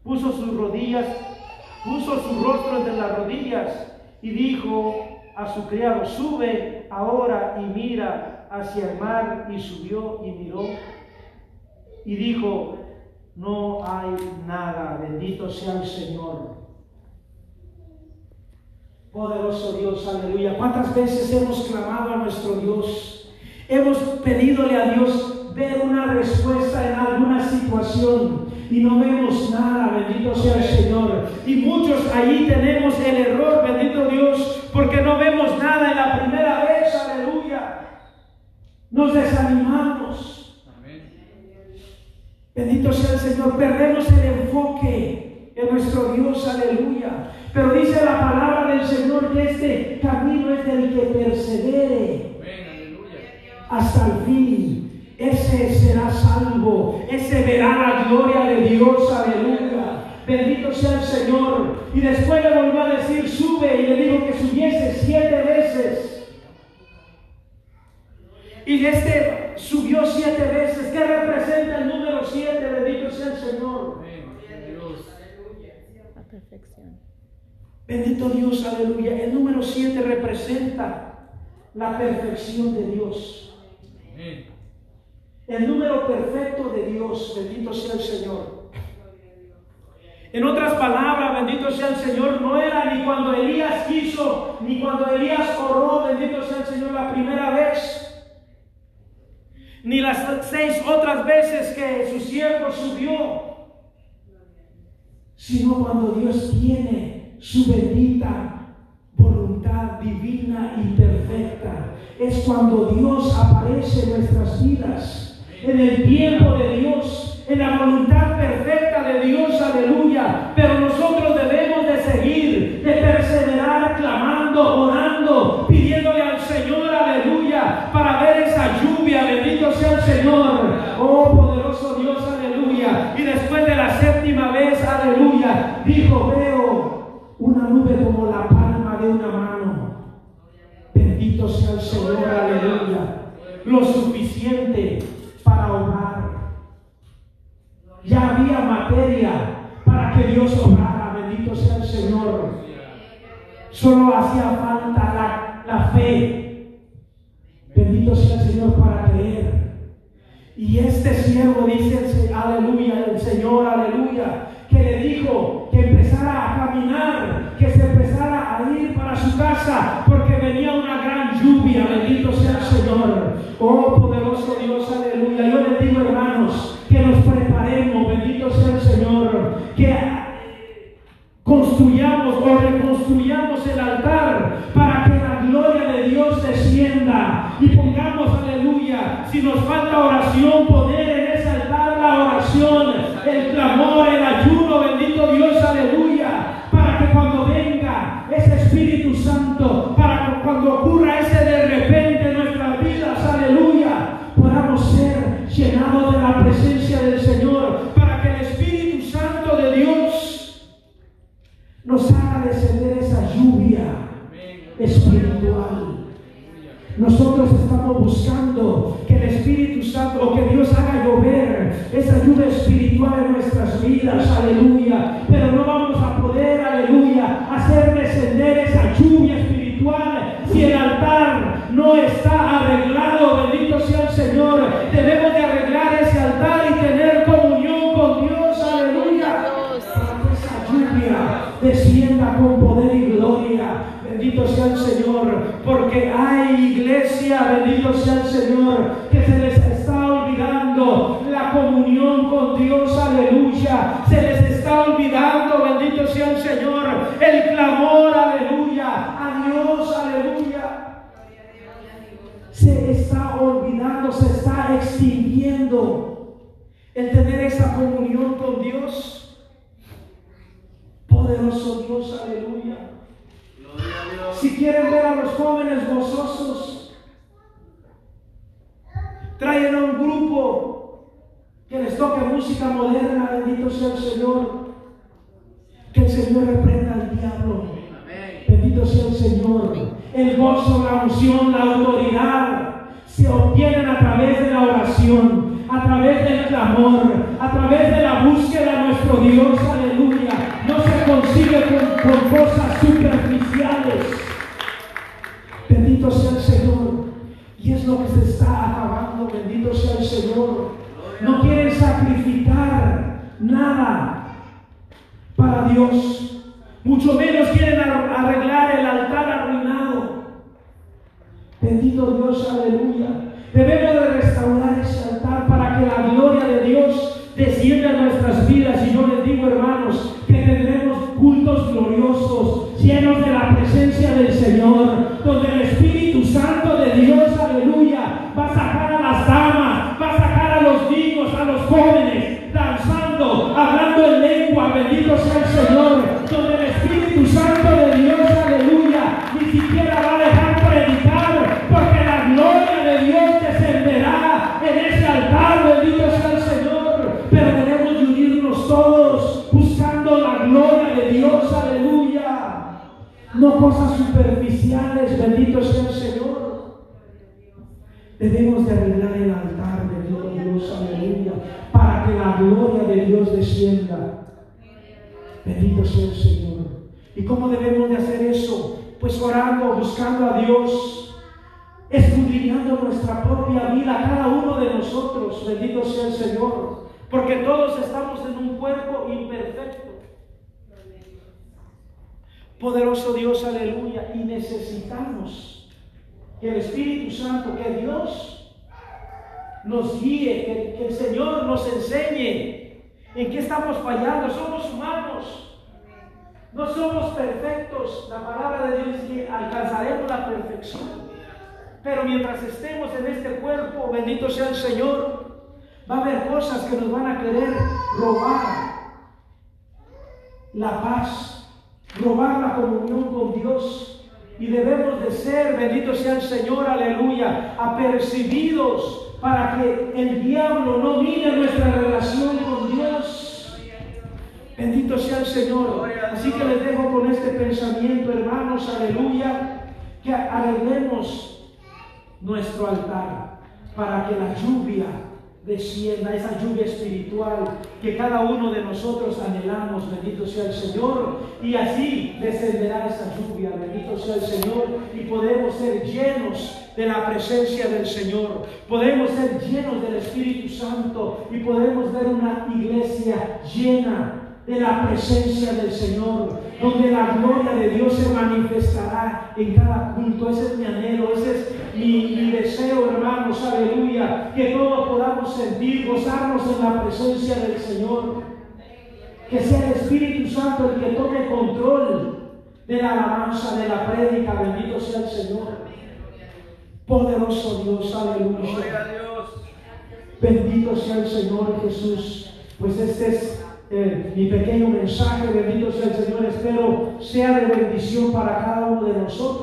puso 0.03 0.33
sus 0.33 0.57
rodillas, 0.57 1.07
puso 1.84 2.20
su 2.20 2.42
rostro 2.42 2.78
entre 2.78 2.96
las 2.96 3.18
rodillas 3.18 3.92
y 4.22 4.30
dijo 4.30 4.94
a 5.36 5.52
su 5.54 5.66
criado, 5.68 6.04
sube 6.04 6.86
ahora 6.90 7.58
y 7.60 7.64
mira 7.64 8.48
hacia 8.50 8.92
el 8.92 8.98
mar, 8.98 9.48
y 9.54 9.60
subió 9.60 10.20
y 10.24 10.32
miró, 10.32 10.64
y 12.04 12.16
dijo, 12.16 12.78
no 13.36 13.84
hay 13.84 14.16
nada, 14.46 14.98
bendito 15.00 15.48
sea 15.48 15.74
el 15.74 15.86
Señor. 15.86 16.56
Poderoso 19.12 19.72
Dios, 19.74 20.06
aleluya. 20.08 20.56
¿Cuántas 20.58 20.94
veces 20.94 21.32
hemos 21.32 21.68
clamado 21.68 22.14
a 22.14 22.16
nuestro 22.16 22.56
Dios? 22.56 23.32
Hemos 23.68 23.98
pedidole 24.24 24.76
a 24.76 24.92
Dios 24.92 25.54
ver 25.54 25.80
una 25.82 26.14
respuesta 26.14 26.88
en 26.88 26.98
alguna 26.98 27.48
situación 27.48 28.47
y 28.70 28.81
no 28.81 28.98
vemos 28.98 29.50
nada, 29.50 29.98
bendito 29.98 30.35
sea 30.35 30.57
el 30.57 30.64
Señor. 30.64 31.28
Y 31.46 31.57
muchos 31.57 32.11
ahí 32.14 32.46
tenemos 32.48 32.98
el 33.00 33.16
error, 33.16 33.64
bendito 33.66 34.09
Dios, 34.09 34.68
porque 34.72 35.00
no 35.00 35.18
vemos 35.18 35.59
nada 35.59 35.90
en 35.90 35.96
la 35.96 36.20
primera 36.20 36.64
vez, 36.64 36.94
aleluya. 36.94 37.81
Nos 38.90 39.14
desanimamos. 39.14 40.64
Bendito 42.54 42.92
sea 42.92 43.12
el 43.12 43.20
Señor, 43.20 43.57
perdemos 43.57 44.11
el 44.11 44.24
enfoque 44.42 45.52
en 45.54 45.70
nuestro 45.70 46.12
Dios, 46.12 46.48
aleluya. 46.48 47.31
Pero 47.54 47.72
dice 47.72 48.04
la 48.04 48.20
palabra 48.20 48.74
del 48.74 48.85
Señor 48.85 49.33
que 49.33 49.42
este 49.42 50.00
camino 50.02 50.52
es 50.52 50.66
del 50.66 50.92
que 50.92 51.00
persevere 51.00 52.28
hasta 53.70 54.07
el 54.07 54.24
fin 54.24 54.88
ese 55.18 55.74
será 55.74 56.11
salvo, 56.11 57.04
ese 57.11 57.42
verá 57.42 57.76
la 57.76 58.04
gloria 58.04 58.44
de 58.44 58.68
Dios, 58.68 59.12
aleluya. 59.12 60.04
Bendito 60.26 60.72
sea 60.72 61.00
el 61.00 61.02
Señor. 61.02 61.88
Y 61.92 62.00
después 62.00 62.44
le 62.44 62.54
volvió 62.54 62.83
a 62.83 62.88
decir, 62.94 63.28
sube, 63.28 63.83
y 63.83 63.87
le 63.87 63.96
dijo 63.96 64.26
que 64.26 64.38
subiese 64.38 64.94
siete 65.04 65.42
veces. 65.42 66.28
Y 68.64 68.87
este 68.87 69.54
subió 69.57 70.07
siete 70.07 70.42
veces. 70.42 70.92
¿Qué 70.92 71.04
representa 71.04 71.78
el 71.78 71.88
número 71.88 72.24
siete? 72.24 72.68
Bendito 72.68 73.11
sea 73.11 73.33
el 73.33 73.38
Señor. 73.38 74.04
perfección. 76.31 76.98
Bendito 77.87 78.28
Dios, 78.28 78.64
aleluya. 78.66 79.24
El 79.24 79.35
número 79.35 79.62
7 79.62 80.00
representa 80.02 81.31
la 81.74 81.98
perfección 81.98 82.74
de 82.74 82.90
Dios. 82.92 83.57
El 85.48 85.66
número 85.66 86.06
perfecto 86.06 86.68
de 86.68 86.92
Dios, 86.92 87.32
bendito 87.34 87.72
sea 87.72 87.94
el 87.94 88.00
Señor. 88.00 88.68
En 90.30 90.44
otras 90.44 90.74
palabras, 90.74 91.42
bendito 91.42 91.70
sea 91.70 91.88
el 91.88 91.96
Señor, 91.96 92.42
no 92.42 92.61
era 92.61 92.94
ni 92.94 93.02
cuando 93.02 93.32
Elías 93.32 93.87
quiso, 93.87 94.58
ni 94.61 94.78
cuando 94.78 95.06
Elías 95.06 95.58
oró, 95.58 96.04
bendito 96.04 96.42
sea 96.42 96.58
el 96.58 96.66
Señor, 96.66 96.92
la 96.92 97.14
primera 97.14 97.48
vez, 97.48 98.26
ni 99.84 100.02
las 100.02 100.46
seis 100.50 100.82
otras 100.87 101.24
veces 101.24 101.74
que 101.74 102.11
su 102.12 102.20
siervo 102.20 102.70
subió, 102.70 103.42
sino 105.34 105.82
cuando 105.82 106.12
Dios 106.12 106.50
tiene 106.61 107.37
su 107.40 107.72
bendita 107.72 108.74
voluntad 109.16 109.98
divina 110.00 110.74
y 110.76 111.00
perfecta. 111.00 111.94
Es 112.20 112.40
cuando 112.40 112.90
Dios 112.90 113.34
aparece 113.34 114.02
en 114.02 114.11
nuestras 114.11 114.62
vidas, 114.62 115.27
en 115.62 115.80
el 115.80 116.04
tiempo 116.04 116.56
de 116.56 116.76
Dios, 116.78 117.44
en 117.48 117.58
la 117.58 117.78
voluntad 117.78 118.36
perfecta 118.36 119.02
de 119.02 119.20
Dios, 119.20 119.60
aleluya. 119.60 120.52
Pero 120.54 120.80
nosotros 120.80 121.34
debemos 121.36 121.86
de 121.86 122.02
seguir, 122.02 122.82
de 122.84 122.92
perseverar, 122.92 123.96
clamando, 123.96 124.82
orando, 124.82 125.66
pidiéndole 125.68 126.22
al 126.22 126.40
Señor, 126.40 126.94
aleluya, 126.94 127.90
para 127.92 128.22
ver 128.22 128.42
esa 128.42 128.80
lluvia, 128.82 129.24
bendito 129.24 129.72
sea 129.72 129.92
el 129.92 130.00
Señor. 130.02 130.74
Oh 131.00 131.36
poderoso 131.36 131.94
Dios, 131.94 132.18
aleluya. 132.22 133.14
Y 133.16 133.22
después 133.22 133.66
de 133.66 133.74
la 133.74 133.98
séptima 133.98 134.52
vez, 134.52 134.84
aleluya, 134.84 135.82
dijo, 135.84 136.34
veo 136.36 137.34
una 137.38 137.68
nube 137.68 138.04
como 138.04 138.26
la 138.26 138.48
palma 138.48 138.98
de 139.00 139.08
una 139.08 139.26
mano. 139.26 139.88
Bendito 140.94 141.48
sea 141.48 141.72
el 141.72 141.80
Señor, 141.80 142.28
aleluya. 142.28 143.14
Lo 143.64 143.84
suficiente 143.84 144.98
falta 154.34 155.14
la, 155.14 155.62
la 155.66 155.84
fe. 155.88 156.78
Bendito 157.74 158.14
sea 158.14 158.40
el 158.40 158.48
Señor 158.48 158.74
para 158.74 159.10
creer. 159.10 159.58
Y 160.56 160.78
este 160.78 161.14
siervo 161.14 161.66
dice, 161.66 162.32
aleluya, 162.34 163.04
el 163.12 163.20
Señor, 163.20 163.66
aleluya, 163.66 164.48
que 164.68 164.78
le 164.78 164.96
dijo 165.02 165.68
que 165.70 165.88
empezara 165.88 166.54
a 166.54 166.66
caminar, 166.66 167.54
que 167.58 167.70
se 167.70 167.80
empezara 167.80 168.56
a 168.56 168.70
ir 168.72 168.94
para 168.94 169.14
su 169.16 169.36
casa, 169.38 170.04
porque 170.06 170.34
venía 170.34 170.74
una 170.74 171.02
gran 171.02 171.40
lluvia, 171.40 171.86
bendito 171.86 172.32
sea 172.32 172.58
el 172.58 172.64
Señor. 172.64 173.36
Oh 173.60 173.94
poderoso 174.00 174.56
Dios, 174.60 174.90
aleluya. 174.92 175.48
Yo 175.48 175.68
les 175.68 175.80
digo, 175.80 176.00
hermanos, 176.00 176.80
que 176.88 176.98
nos 177.00 177.24
preparemos, 177.24 178.08
bendito 178.08 178.50
sea 178.50 178.74
el 178.74 178.80
Señor, 178.80 179.62
que 179.76 179.96
construyamos 181.44 182.44
o 183.08 183.14
reconstruyamos 183.14 183.66
el 183.66 183.80
altar 183.80 184.58
para 184.74 185.04
que 185.04 185.14
la 185.14 185.40
gloria 185.46 185.92
de 185.92 186.08
Dios 186.08 186.42
descienda. 186.42 187.56
Y 187.60 187.68
pongamos, 187.68 188.42
aleluya, 188.42 189.24
si 189.30 189.42
nos 189.42 189.64
falta 189.64 189.98
oración, 189.98 190.66
poner 190.66 191.08
en 191.08 191.32
ese 191.32 191.48
altar 191.48 191.98
la 191.98 192.24
oración, 192.24 192.94
el 193.26 193.52
clamor, 193.52 194.08
el 194.08 194.24
Se 262.58 262.90
está 262.90 263.40
olvidando, 263.40 264.10
se 264.10 264.26
está 264.26 264.74
extinguiendo 264.74 266.40
el 266.92 267.12
tener 267.12 267.42
esa 267.42 267.76
comunión 267.76 268.34
con 268.34 268.60
Dios. 268.60 269.46
Poderoso 271.06 271.82
Dios, 271.82 272.20
aleluya. 272.20 272.78
Si 274.32 274.56
quieren 274.56 274.90
ver 274.90 275.06
a 275.06 275.14
los 275.14 275.34
jóvenes 275.34 275.88
gozosos, 275.88 276.96
traen 279.38 279.74
a 279.76 279.84
un 279.84 279.92
grupo 280.02 281.12
que 281.68 281.80
les 281.80 281.96
toque 281.96 282.24
música 282.24 282.70
moderna, 282.70 283.30
bendito 283.30 283.70
sea 283.70 283.94
el 283.94 283.98
Señor. 283.98 284.74
Que 285.92 286.00
el 286.00 286.10
Señor 286.10 286.44
reprenda 286.44 286.94
al 286.94 287.16
diablo. 287.16 287.77
Bendito 288.48 288.87
sea 288.87 289.08
el 289.08 289.14
Señor. 289.14 289.72
El 290.14 290.37
gozo, 290.37 290.84
la 290.90 291.04
unción, 291.04 291.52
la 291.52 291.62
autoridad 291.62 292.68
se 293.06 293.28
obtienen 293.28 293.88
a 293.88 293.98
través 293.98 294.40
de 294.40 294.50
la 294.50 294.62
oración, 294.62 295.62
a 295.68 295.84
través 295.84 296.24
del 296.24 296.46
clamor, 296.46 297.02
a 297.38 297.50
través 297.50 297.96
de 297.96 298.02
la 298.02 298.24
búsqueda 298.24 298.72
de 298.72 298.88
nuestro 298.88 299.16
Dios. 299.18 299.58
Aleluya. 299.61 300.64
No 300.66 300.76
se 300.82 301.11
consigue 301.11 301.62
con, 301.62 302.11
con 302.11 302.30
cosas 302.30 302.80
superficiales. 302.80 304.06
Bendito 305.68 306.11
sea 306.11 306.30
el 306.30 306.40
Señor. 306.40 307.08
Y 307.62 307.72
es 307.72 307.87
lo 307.87 307.98
que 307.98 308.08
se 308.08 308.30
está 308.30 308.70
acabando. 308.70 309.30
Bendito 309.32 309.74
sea 309.74 309.98
el 309.98 310.04
Señor. 310.04 310.72
No 311.20 311.40
quieren 311.42 311.70
sacrificar 311.72 313.32
nada 313.40 314.28
para 315.37 315.68
Dios. 315.68 316.38
Mucho 316.84 317.14
menos 317.14 317.48
quieren 317.50 317.80
arreglar 317.80 318.78
el 318.78 318.86
altar 318.86 319.28
arruinado. 319.30 320.24
Bendito 321.60 322.06
Dios, 322.12 322.48
aleluya. 322.50 323.08
Debemos 323.52 323.94
de 323.94 324.18
Debemos 368.18 368.66
de 368.66 368.72
arreglar 368.72 369.16
el 369.16 369.31
altar, 369.31 369.88
bendito 369.88 370.31
Dios, 370.31 370.76
aleluya, 370.76 371.33
para 371.72 372.04
que 372.04 372.14
la 372.14 372.37
gloria 372.37 372.83
de 372.83 373.07
Dios 373.07 373.33
descienda. 373.33 374.26
Bendito 375.44 375.85
sea 375.85 376.04
el 376.07 376.14
Señor. 376.14 376.66
¿Y 377.14 377.24
cómo 377.24 377.48
debemos 377.48 377.88
de 377.90 377.96
hacer 377.96 378.26
eso? 378.26 378.81
Pues 378.98 379.22
orando, 379.22 379.74
buscando 379.74 380.26
a 380.26 380.38
Dios, 380.40 381.16
escudriñando 381.90 382.81
nuestra 382.83 383.22
propia 383.22 383.72
vida, 383.74 384.02
cada 384.09 384.26
uno 384.26 384.59
de 384.59 384.74
nosotros. 384.74 385.46
Bendito 385.46 385.85
sea 385.85 386.09
el 386.09 386.12
Señor. 386.12 386.88
Porque 387.09 387.37
todos 387.37 387.78
estamos 387.78 388.20
en 388.26 388.37
un 388.37 388.57
cuerpo 388.59 389.07
imperfecto. 389.11 389.88
Poderoso 392.59 393.14
Dios, 393.14 393.44
aleluya. 393.44 394.12
Y 394.14 394.18
necesitamos 394.24 395.57
que 396.40 396.48
el 396.48 396.57
Espíritu 396.57 397.14
Santo, 397.14 397.57
que 397.57 397.81
Dios 397.81 398.57
nos 399.64 400.01
guíe, 400.01 400.44
que, 400.44 400.87
el 400.87 400.94
Señor 400.94 401.44
nos 401.44 401.66
enseñe 401.72 402.83
en 403.14 403.31
qué 403.31 403.38
estamos 403.38 403.79
fallando. 403.79 404.33
Somos 404.33 404.72
humanos. 404.72 405.44
No 406.53 406.66
somos 406.74 407.14
perfectos. 407.14 408.07
La 408.09 408.24
palabra 408.24 408.70
de 408.70 408.83
Dios 408.83 408.96
es 408.96 409.03
que 409.03 409.29
alcanzaremos 409.29 410.09
la 410.09 410.27
perfección. 410.27 411.09
Pero 411.83 412.05
mientras 412.05 412.42
estemos 412.42 412.90
en 412.94 413.07
este 413.07 413.37
cuerpo, 413.37 413.90
bendito 413.92 414.29
sea 414.29 414.48
el 414.48 414.55
Señor, 414.55 415.42
va 415.90 415.98
a 415.98 416.01
haber 416.01 416.29
cosas 416.29 416.62
que 416.64 416.77
nos 416.77 416.90
van 416.90 417.07
a 417.07 417.20
querer 417.20 417.55
robar 417.98 418.68
la 420.55 420.83
paz, 420.83 421.48
robar 422.01 422.40
la 422.40 422.55
comunión 422.57 423.14
con 423.14 423.40
Dios. 423.40 423.97
Y 424.40 424.46
debemos 424.46 425.01
de 425.03 425.11
ser, 425.11 425.57
bendito 425.57 425.94
sea 425.94 426.14
el 426.14 426.22
Señor, 426.22 426.66
aleluya, 426.66 427.55
apercibidos 427.59 429.16
para 429.20 429.59
que 429.59 429.92
el 429.96 430.22
diablo 430.22 430.79
no 430.79 431.03
mire 431.03 431.33
nuestra 431.33 431.72
relación 431.72 432.38
con 432.38 432.72
Dios. 432.74 433.59
Bendito 434.57 434.96
sea 434.98 435.18
el 435.18 435.27
Señor. 435.27 435.90
Así 436.12 436.31
que 436.31 436.44
les 436.44 436.64
dejo 436.64 436.92
con 436.92 437.11
este 437.11 437.31
pensamiento, 437.31 438.12
hermanos, 438.12 438.68
aleluya, 438.77 439.72
que 440.05 440.14
arreglemos 440.14 441.53
nuestro 442.20 442.68
altar 442.68 443.38
para 443.74 444.09
que 444.09 444.16
la 444.16 444.35
lluvia 444.35 444.87
descienda, 445.48 446.14
esa 446.14 446.38
lluvia 446.40 446.66
espiritual 446.66 447.58
que 447.80 447.96
cada 447.96 448.20
uno 448.20 448.52
de 448.52 448.62
nosotros 448.62 449.18
anhelamos, 449.26 449.90
bendito 449.90 450.26
sea 450.26 450.44
el 450.44 450.52
Señor, 450.52 451.20
y 451.42 451.54
así 451.54 452.16
descenderá 452.20 452.87
esa 452.87 453.14
lluvia, 453.16 453.50
bendito 453.58 453.98
sea 453.98 454.16
el 454.16 454.20
Señor, 454.20 454.66
y 454.94 455.00
podemos 455.04 455.54
ser 455.54 455.84
llenos 455.84 456.54
de 456.76 456.87
la 456.87 457.06
presencia 457.06 457.66
del 457.66 457.87
Señor, 457.87 458.46
podemos 458.68 459.11
ser 459.11 459.40
llenos 459.40 459.80
del 459.82 459.96
Espíritu 459.96 460.48
Santo 460.50 461.26
y 461.32 461.38
podemos 461.38 461.92
ver 461.94 462.06
una 462.06 462.46
iglesia 462.54 463.40
llena 463.52 464.28
de 464.46 464.61
la 464.61 464.88
presencia 464.88 465.52
del 465.52 465.72
Señor, 465.72 466.40
donde 466.61 466.90
la 466.90 467.16
gloria 467.18 467.52
de 467.52 467.68
Dios 467.70 467.94
se 467.94 468.08
manifestará 468.14 469.32
en 469.37 469.54
cada 469.54 469.94
culto. 469.94 470.30
Ese 470.30 470.46
es 470.46 470.58
mi 470.58 470.64
anhelo, 470.64 471.12
ese 471.12 471.30
es 471.30 471.48
mi, 471.78 472.16
mi 472.16 472.30
deseo, 472.32 472.90
hermanos, 472.90 473.42
aleluya, 473.44 474.32
que 474.34 474.46
todos 474.46 474.88
podamos 474.88 475.34
sentir, 475.34 475.86
gozarnos 475.86 476.42
en 476.46 476.64
la 476.64 476.82
presencia 476.82 477.36
del 477.36 477.58
Señor. 477.58 478.22
Que 479.30 479.40
sea 479.40 479.66
el 479.66 479.72
Espíritu 479.72 480.28
Santo 480.28 480.72
el 480.74 480.80
que 480.80 480.96
tome 480.96 481.26
control 481.28 482.18
de 482.66 482.76
la 482.82 482.92
alabanza, 482.92 483.56
de 483.56 483.68
la 483.68 483.86
prédica, 483.86 484.32
bendito 484.34 484.80
sea 484.80 485.00
el 485.00 485.08
Señor. 485.08 485.68
Poderoso 486.86 487.62
Dios, 487.64 487.94
aleluya. 487.94 488.86
Bendito 490.20 490.74
sea 490.74 490.98
el 490.98 491.06
Señor 491.06 491.60
Jesús. 491.62 492.34
Pues 492.58 492.78
este 492.78 493.08
es 493.08 493.44
eh, 493.70 494.12
mi 494.16 494.26
pequeño 494.26 494.68
mensaje, 494.68 495.28
bendito 495.28 495.70
sea 495.70 495.88
el 495.88 495.94
Señor, 495.94 496.24
espero 496.24 496.94
sea 497.00 497.38
de 497.38 497.46
bendición 497.46 498.12
para 498.12 498.38
cada 498.38 498.66
uno 498.66 498.84
de 498.84 498.94
nosotros. 498.94 499.38